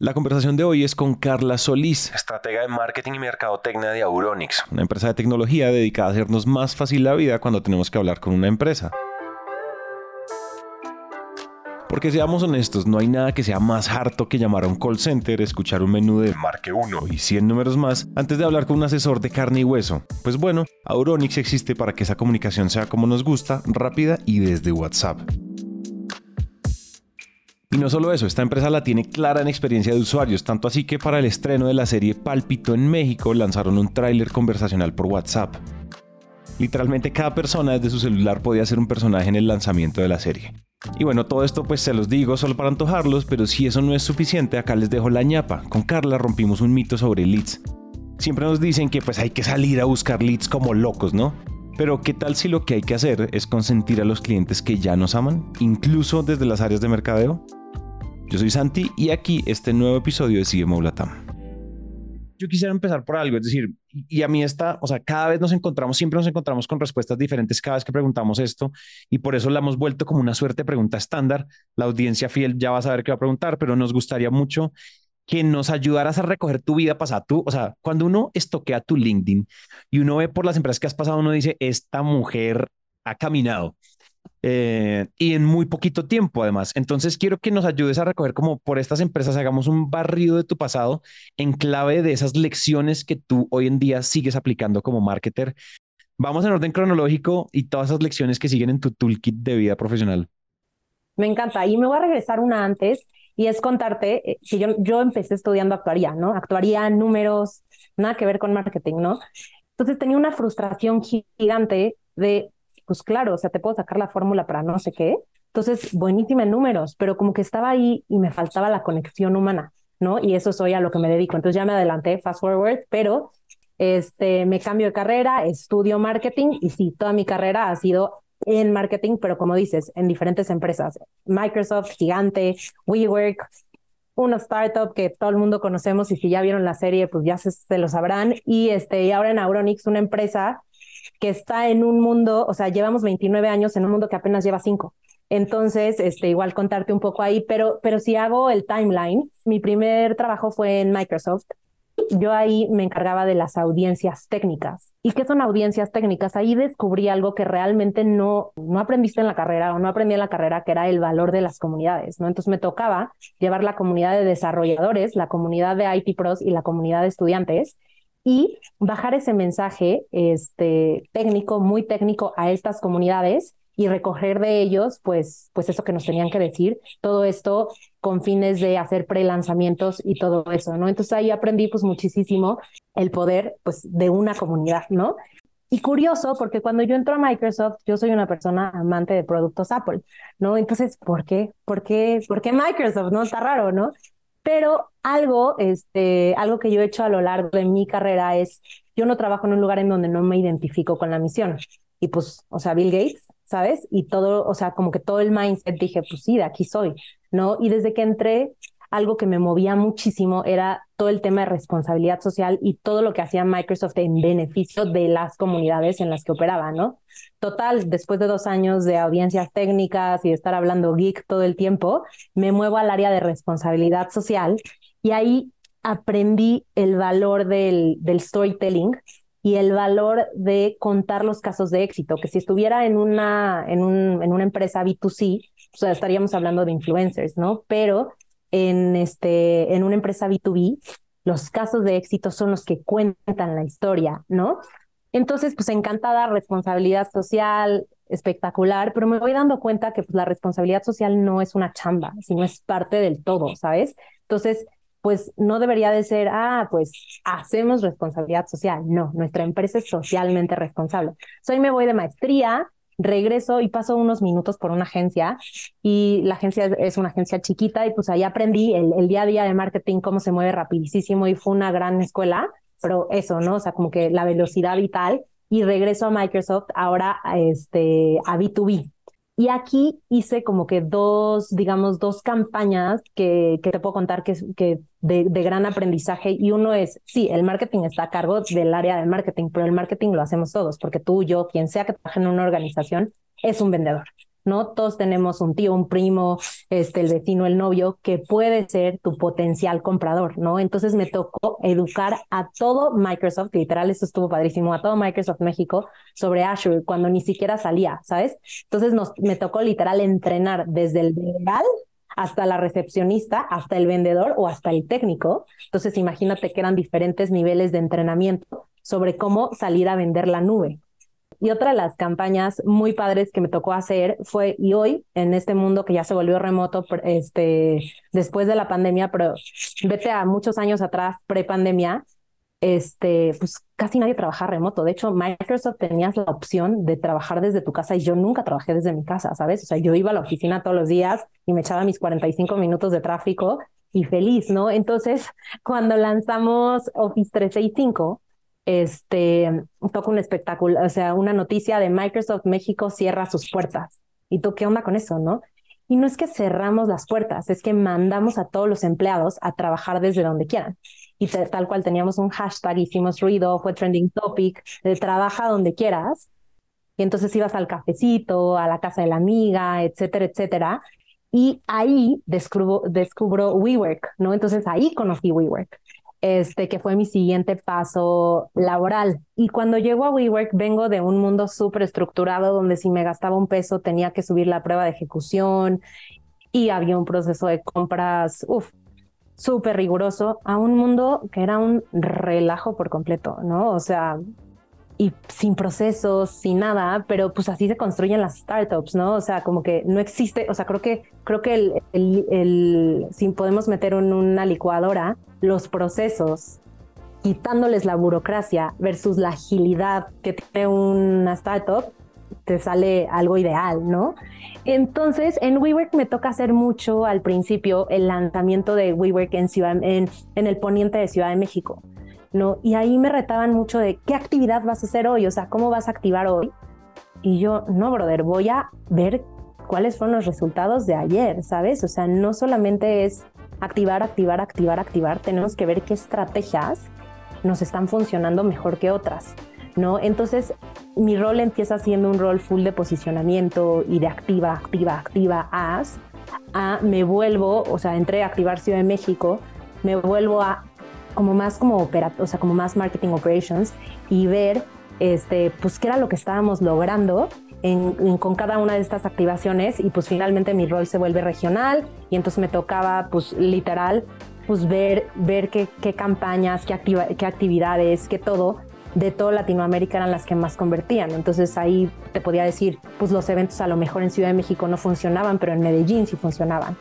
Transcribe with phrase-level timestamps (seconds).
[0.00, 4.62] La conversación de hoy es con Carla Solís, estratega de marketing y mercadotecnia de Auronix,
[4.70, 8.20] una empresa de tecnología dedicada a hacernos más fácil la vida cuando tenemos que hablar
[8.20, 8.92] con una empresa.
[11.88, 15.00] Porque seamos honestos, no hay nada que sea más harto que llamar a un call
[15.00, 18.76] center, escuchar un menú de marque 1 y 100 números más antes de hablar con
[18.76, 20.04] un asesor de carne y hueso.
[20.22, 24.70] Pues bueno, Auronix existe para que esa comunicación sea como nos gusta, rápida y desde
[24.70, 25.22] WhatsApp.
[27.70, 30.84] Y no solo eso, esta empresa la tiene clara en experiencia de usuarios, tanto así
[30.84, 35.04] que para el estreno de la serie Pálpito en México lanzaron un tráiler conversacional por
[35.06, 35.54] WhatsApp.
[36.58, 40.18] Literalmente cada persona desde su celular podía ser un personaje en el lanzamiento de la
[40.18, 40.54] serie.
[40.98, 43.94] Y bueno, todo esto pues se los digo solo para antojarlos, pero si eso no
[43.94, 45.62] es suficiente, acá les dejo la ñapa.
[45.68, 47.60] Con Carla rompimos un mito sobre leads.
[48.16, 51.34] Siempre nos dicen que pues hay que salir a buscar leads como locos, ¿no?
[51.78, 54.78] Pero ¿qué tal si lo que hay que hacer es consentir a los clientes que
[54.78, 57.46] ya nos aman, incluso desde las áreas de mercadeo?
[58.28, 61.24] Yo soy Santi y aquí este nuevo episodio de CMO Latam.
[62.36, 65.40] Yo quisiera empezar por algo, es decir, y a mí está, o sea, cada vez
[65.40, 68.72] nos encontramos, siempre nos encontramos con respuestas diferentes cada vez que preguntamos esto
[69.08, 71.46] y por eso la hemos vuelto como una suerte de pregunta estándar.
[71.76, 74.72] La audiencia fiel ya va a saber qué va a preguntar, pero nos gustaría mucho
[75.28, 77.22] que nos ayudaras a recoger tu vida pasada.
[77.28, 79.46] Tú, o sea, cuando uno estoquea tu LinkedIn
[79.90, 82.68] y uno ve por las empresas que has pasado, uno dice, esta mujer
[83.04, 83.76] ha caminado
[84.42, 86.72] eh, y en muy poquito tiempo además.
[86.74, 90.44] Entonces quiero que nos ayudes a recoger como por estas empresas hagamos un barrido de
[90.44, 91.02] tu pasado
[91.36, 95.54] en clave de esas lecciones que tú hoy en día sigues aplicando como marketer.
[96.16, 99.76] Vamos en orden cronológico y todas esas lecciones que siguen en tu toolkit de vida
[99.76, 100.30] profesional.
[101.16, 101.66] Me encanta.
[101.66, 103.06] Y me voy a regresar una antes
[103.38, 106.34] y es contarte eh, que yo, yo empecé estudiando actuaría, ¿no?
[106.34, 107.62] Actuaría, números,
[107.96, 109.20] nada que ver con marketing, ¿no?
[109.70, 112.50] Entonces tenía una frustración gigante de
[112.84, 115.18] pues claro, o sea, te puedo sacar la fórmula para no sé qué.
[115.48, 119.72] Entonces, buenísima en números, pero como que estaba ahí y me faltaba la conexión humana,
[120.00, 120.18] ¿no?
[120.18, 121.36] Y eso soy a lo que me dedico.
[121.36, 123.30] Entonces ya me adelanté, fast forward, pero
[123.76, 128.72] este, me cambio de carrera, estudio marketing y sí, toda mi carrera ha sido en
[128.72, 130.98] marketing, pero como dices, en diferentes empresas.
[131.24, 132.56] Microsoft, gigante,
[132.86, 133.48] WeWork,
[134.14, 137.38] una startup que todo el mundo conocemos y si ya vieron la serie, pues ya
[137.38, 138.34] se, lo sabrán.
[138.44, 140.62] Y, este, y ahora en Auronix, una empresa
[141.20, 144.44] que está en un mundo, o sea, llevamos 29 años en un mundo que apenas
[144.44, 144.94] lleva 5.
[145.30, 150.16] Entonces, este, igual contarte un poco ahí, pero, pero si hago el timeline, mi primer
[150.16, 151.44] trabajo fue en Microsoft.
[152.10, 154.92] Yo ahí me encargaba de las audiencias técnicas.
[155.02, 156.36] ¿Y qué son audiencias técnicas?
[156.36, 160.20] Ahí descubrí algo que realmente no, no aprendiste en la carrera o no aprendí en
[160.20, 162.28] la carrera, que era el valor de las comunidades, ¿no?
[162.28, 166.62] Entonces me tocaba llevar la comunidad de desarrolladores, la comunidad de IT pros y la
[166.62, 167.76] comunidad de estudiantes
[168.24, 174.98] y bajar ese mensaje este, técnico, muy técnico a estas comunidades y recoger de ellos,
[175.04, 177.68] pues, pues eso que nos tenían que decir, todo esto
[178.00, 180.88] con fines de hacer pre-lanzamientos y todo eso, ¿no?
[180.88, 182.58] Entonces ahí aprendí pues muchísimo
[182.96, 185.14] el poder pues de una comunidad, ¿no?
[185.70, 189.70] Y curioso, porque cuando yo entro a Microsoft, yo soy una persona amante de productos
[189.70, 190.00] Apple,
[190.40, 190.56] ¿no?
[190.56, 191.52] Entonces, ¿por qué?
[191.64, 192.20] ¿Por qué?
[192.26, 193.12] ¿Por qué Microsoft?
[193.12, 193.92] No, está raro, ¿no?
[194.42, 198.60] Pero algo, este, algo que yo he hecho a lo largo de mi carrera es,
[198.96, 201.58] yo no trabajo en un lugar en donde no me identifico con la misión.
[202.00, 203.86] Y pues, o sea, Bill Gates, ¿sabes?
[203.90, 206.94] Y todo, o sea, como que todo el mindset dije, pues sí, de aquí soy,
[207.30, 207.56] ¿no?
[207.60, 208.52] Y desde que entré,
[208.90, 213.12] algo que me movía muchísimo era todo el tema de responsabilidad social y todo lo
[213.12, 216.98] que hacía Microsoft en beneficio de las comunidades en las que operaba, ¿no?
[217.38, 221.56] Total, después de dos años de audiencias técnicas y de estar hablando geek todo el
[221.56, 222.04] tiempo,
[222.34, 224.56] me muevo al área de responsabilidad social
[225.02, 228.92] y ahí aprendí el valor del, del storytelling
[229.42, 233.82] y el valor de contar los casos de éxito, que si estuviera en una, en
[233.82, 235.40] un, en una empresa B2C,
[235.74, 237.64] o sea, estaríamos hablando de influencers, ¿no?
[237.68, 238.14] Pero
[238.50, 240.78] en, este, en una empresa B2B,
[241.24, 244.58] los casos de éxito son los que cuentan la historia, ¿no?
[245.12, 250.82] Entonces, pues encantada, responsabilidad social, espectacular, pero me voy dando cuenta que pues, la responsabilidad
[250.82, 253.94] social no es una chamba, sino es parte del todo, ¿sabes?
[254.22, 254.66] Entonces,
[255.00, 258.82] pues no debería de ser, ah, pues hacemos responsabilidad social.
[258.86, 261.12] No, nuestra empresa es socialmente responsable.
[261.42, 262.68] Soy me voy de maestría,
[262.98, 265.38] regreso y paso unos minutos por una agencia
[265.82, 269.44] y la agencia es una agencia chiquita y pues ahí aprendí el, día a día
[269.44, 272.48] de marketing, cómo se mueve rapidísimo y fue una gran escuela,
[272.82, 273.56] pero eso, ¿no?
[273.56, 275.22] O sea, como que la velocidad y tal.
[275.50, 278.90] Y regreso a Microsoft ahora este, a B2B,
[279.38, 284.34] y aquí hice como que dos, digamos, dos campañas que, que te puedo contar que,
[284.56, 286.36] que de, gran aprendizaje.
[286.36, 289.70] Y uno es, sí, el marketing está a cargo del área de marketing, pero el
[289.70, 293.60] marketing lo hacemos todos, porque tú, yo, quien sea que trabaje en una organización, es
[293.60, 294.06] un vendedor.
[294.48, 294.68] ¿No?
[294.68, 296.38] Todos tenemos un tío, un primo,
[296.70, 300.58] este, el vecino, el novio, que puede ser tu potencial comprador, ¿no?
[300.58, 305.88] Entonces me tocó educar a todo Microsoft, literal, eso estuvo padrísimo, a todo Microsoft México
[306.14, 308.36] sobre Azure cuando ni siquiera salía, ¿sabes?
[308.64, 311.64] Entonces nos, me tocó literal entrenar desde el legal
[312.16, 315.44] hasta la recepcionista, hasta el vendedor o hasta el técnico.
[315.66, 320.80] Entonces imagínate que eran diferentes niveles de entrenamiento sobre cómo salir a vender la nube.
[321.40, 325.34] Y otra de las campañas muy padres que me tocó hacer fue, y hoy, en
[325.34, 329.34] este mundo que ya se volvió remoto este, después de la pandemia, pero
[329.84, 332.04] vete a muchos años atrás, pre-pandemia,
[332.60, 334.84] este, pues casi nadie trabaja remoto.
[334.84, 338.74] De hecho, Microsoft tenías la opción de trabajar desde tu casa y yo nunca trabajé
[338.74, 339.62] desde mi casa, ¿sabes?
[339.62, 342.56] O sea, yo iba a la oficina todos los días y me echaba mis 45
[342.56, 343.60] minutos de tráfico
[343.92, 344.70] y feliz, ¿no?
[344.70, 345.28] Entonces,
[345.62, 348.20] cuando lanzamos Office 365,
[348.68, 353.98] este, toca un espectáculo, o sea, una noticia de Microsoft México cierra sus puertas.
[354.28, 355.40] ¿Y tú qué onda con eso, no?
[355.88, 359.52] Y no es que cerramos las puertas, es que mandamos a todos los empleados a
[359.52, 360.76] trabajar desde donde quieran.
[361.18, 366.28] Y tal cual teníamos un hashtag, hicimos ruido, fue trending topic, de trabaja donde quieras.
[366.98, 370.82] Y entonces ibas al cafecito, a la casa de la amiga, etcétera, etcétera.
[371.32, 374.34] Y ahí descubro, descubro WeWork, ¿no?
[374.34, 375.80] Entonces ahí conocí WeWork
[376.20, 379.20] este, que fue mi siguiente paso laboral.
[379.36, 383.36] Y cuando llego a WeWork, vengo de un mundo súper estructurado donde si me gastaba
[383.36, 385.80] un peso tenía que subir la prueba de ejecución
[386.52, 388.72] y había un proceso de compras, uff,
[389.36, 393.70] súper riguroso, a un mundo que era un relajo por completo, ¿no?
[393.70, 394.18] O sea,
[394.98, 399.14] y sin procesos, sin nada, pero pues así se construyen las startups, ¿no?
[399.14, 403.06] O sea, como que no existe, o sea, creo que, creo que el, el, el
[403.12, 406.58] si podemos meter en una licuadora los procesos,
[407.22, 411.84] quitándoles la burocracia versus la agilidad que tiene una startup,
[412.44, 414.16] te sale algo ideal, ¿no?
[414.64, 419.76] Entonces, en WeWork me toca hacer mucho al principio el lanzamiento de WeWork en, Ciudad,
[419.82, 421.82] en, en el poniente de Ciudad de México.
[422.32, 422.58] ¿No?
[422.62, 425.70] Y ahí me retaban mucho de qué actividad vas a hacer hoy, o sea, cómo
[425.70, 426.50] vas a activar hoy.
[427.22, 429.24] Y yo, no, brother, voy a ver
[429.66, 431.84] cuáles fueron los resultados de ayer, ¿sabes?
[431.84, 433.24] O sea, no solamente es
[433.60, 436.86] activar, activar, activar, activar, tenemos que ver qué estrategias
[437.42, 439.34] nos están funcionando mejor que otras,
[439.76, 439.98] ¿no?
[439.98, 440.54] Entonces,
[440.96, 445.98] mi rol empieza siendo un rol full de posicionamiento y de activa, activa, activa, as,
[446.52, 449.40] a me vuelvo, o sea, entré a activar Ciudad de México,
[449.82, 450.64] me vuelvo a
[451.18, 453.74] como más como opera, o sea, como más marketing operations
[454.08, 454.62] y ver
[455.00, 457.28] este, pues qué era lo que estábamos logrando
[457.62, 461.88] en, con cada una de estas activaciones y pues finalmente mi rol se vuelve regional
[462.08, 464.04] y entonces me tocaba pues literal
[464.46, 468.58] pues ver, ver qué, qué campañas, qué, activa, qué actividades, qué todo
[468.94, 471.10] de toda Latinoamérica eran las que más convertían.
[471.10, 474.68] Entonces ahí te podía decir, pues los eventos a lo mejor en Ciudad de México
[474.68, 476.76] no funcionaban, pero en Medellín sí funcionaban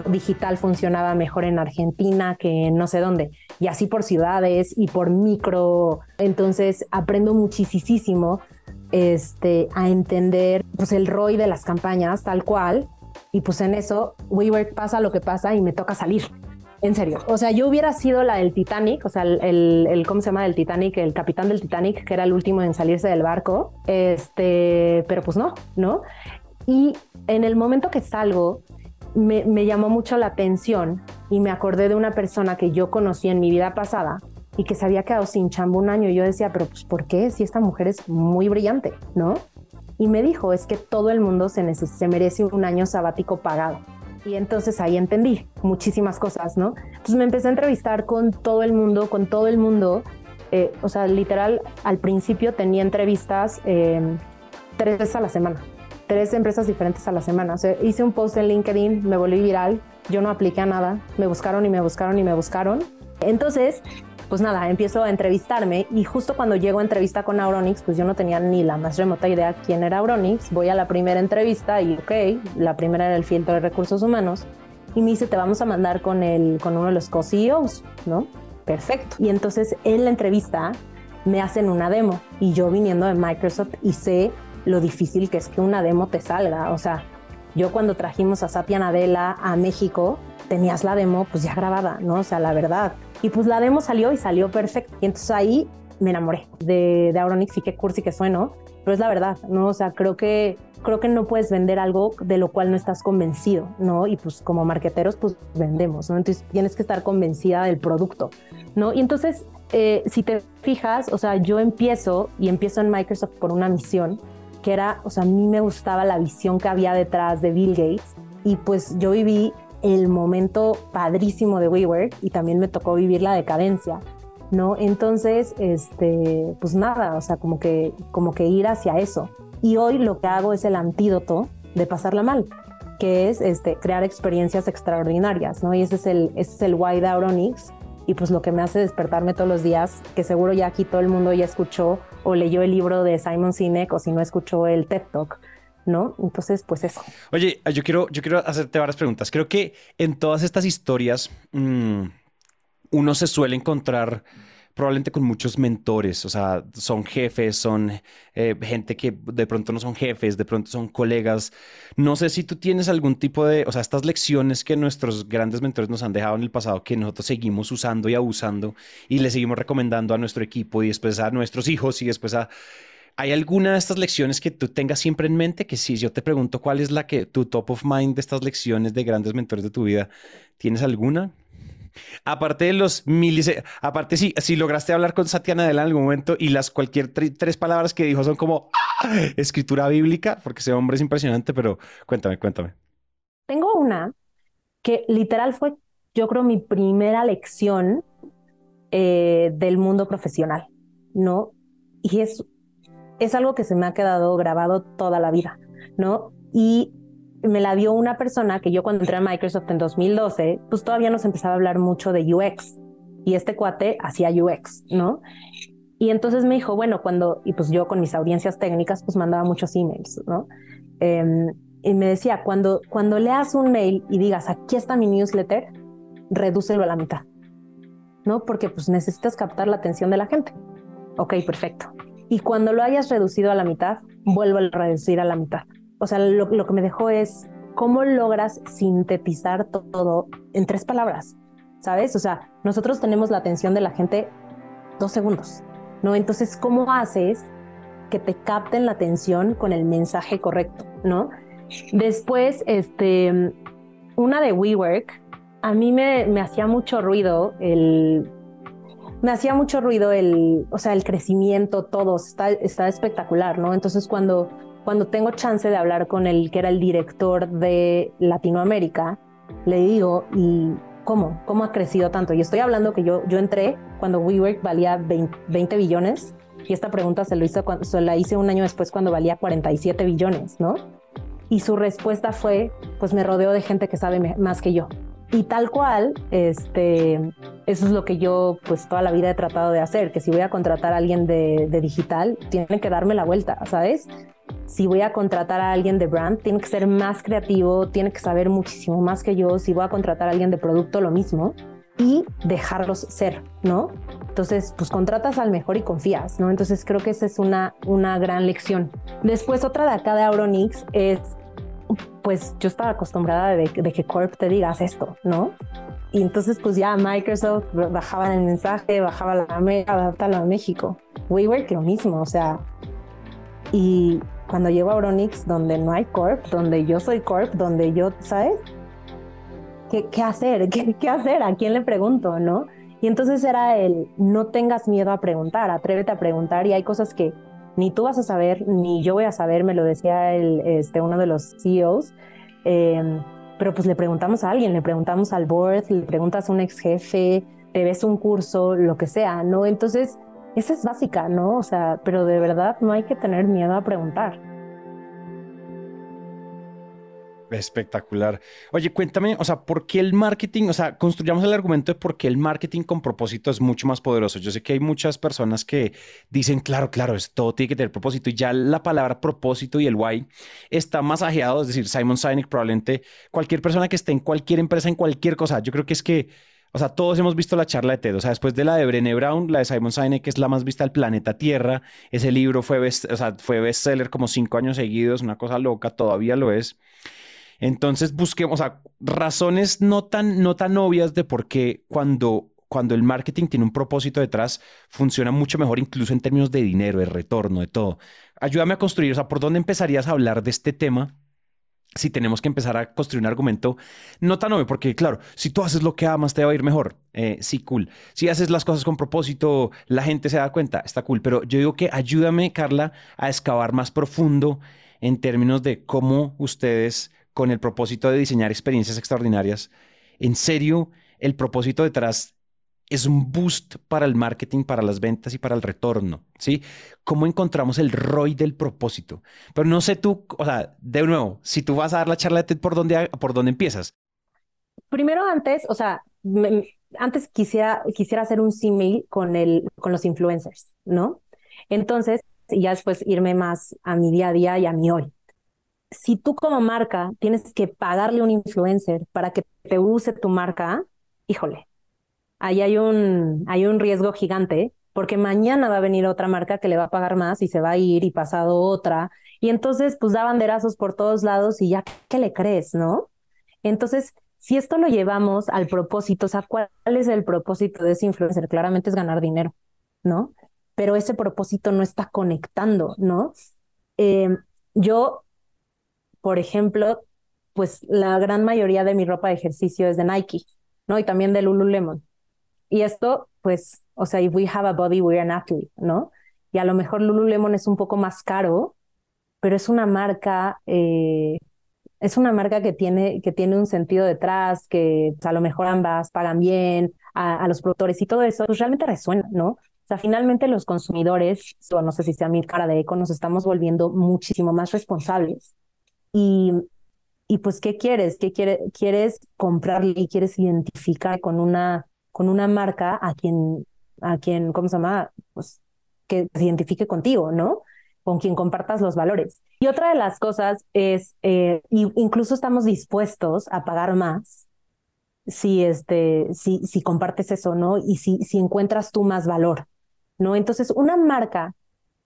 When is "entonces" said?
6.18-6.86, 44.34-44.80, 46.86-47.16, 63.22-63.82, 79.30-79.76, 95.06-95.30, 106.16-106.44, 109.00-109.46, 124.78-125.54, 146.20-146.62, 216.10-216.44, 246.16-246.56, 263.72-264.08, 304.28-304.74, 306.50-306.86, 316.22-316.58, 333.06-333.42, 349.64-350.18, 387.58-388.14, 441.68-442.20, 459.48-459.96, 463.62-464.12, 530.36-530.70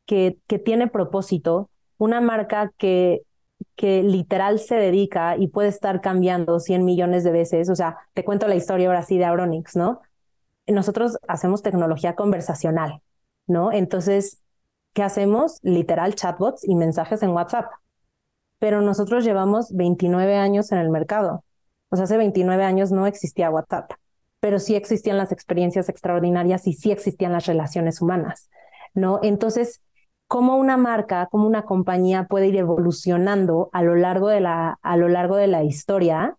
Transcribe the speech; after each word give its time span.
que, 0.07 0.39
que 0.47 0.59
tiene 0.59 0.89
propósito, 0.89 1.71
una 1.99 2.21
marca 2.21 2.73
que, 2.79 3.23
que 3.77 4.03
literal 4.03 4.59
se 4.59 4.77
dedica 4.77 5.37
y 5.37 5.49
puede 5.49 5.69
estar 5.69 6.01
cambiando 6.01 6.61
100 6.61 6.85
millones 6.85 7.25
de 7.25 7.33
veces. 7.33 7.69
O 7.69 7.77
sea, 7.77 7.99
te 8.15 8.25
cuento 8.25 8.49
la 8.49 8.55
historia 8.55 8.89
ahora 8.89 9.03
sí 9.03 9.19
de 9.19 9.25
Auronix, 9.25 9.77
¿no? 9.77 10.01
Nosotros 10.67 11.19
hacemos 11.29 11.63
tecnología 11.63 12.15
conversacional, 12.15 13.03
¿no? 13.47 13.73
Entonces, 13.73 14.43
¿qué 14.95 15.03
hacemos? 15.03 15.61
Literal 15.63 16.15
chatbots 16.15 16.65
y 16.65 16.75
mensajes 16.75 17.23
en 17.23 17.31
WhatsApp. 17.31 17.71
Pero 18.59 18.81
nosotros 18.81 19.25
llevamos 19.25 19.73
29 19.75 20.37
años 20.37 20.73
en 20.73 20.79
el 20.79 20.91
mercado. 20.91 21.45
O 21.91 21.97
sea, 21.97 22.05
hace 22.05 22.17
29 22.17 22.65
años 22.65 22.91
no 22.91 23.07
existía 23.07 23.51
WhatsApp, 23.51 23.93
pero 24.41 24.59
sí 24.59 24.75
existían 24.75 25.19
las 25.19 25.31
experiencias 25.33 25.89
extraordinarias 25.89 26.67
y 26.67 26.73
sí 26.73 26.91
existían 26.91 27.33
las 27.33 27.47
relaciones 27.47 28.01
humanas, 28.01 28.49
¿no? 28.95 29.21
Entonces, 29.23 29.83
cómo 30.29 30.57
una 30.57 30.77
marca, 30.77 31.29
cómo 31.31 31.47
una 31.47 31.65
compañía 31.65 32.25
puede 32.25 32.49
ir 32.49 32.57
evolucionando 32.57 33.71
a 33.73 33.83
lo 33.83 33.95
largo 33.95 34.29
de 34.29 34.41
la, 34.41 34.79
a 34.83 34.97
lo 34.97 35.09
largo 35.09 35.37
de 35.37 35.47
la 35.47 35.65
historia, 35.65 36.37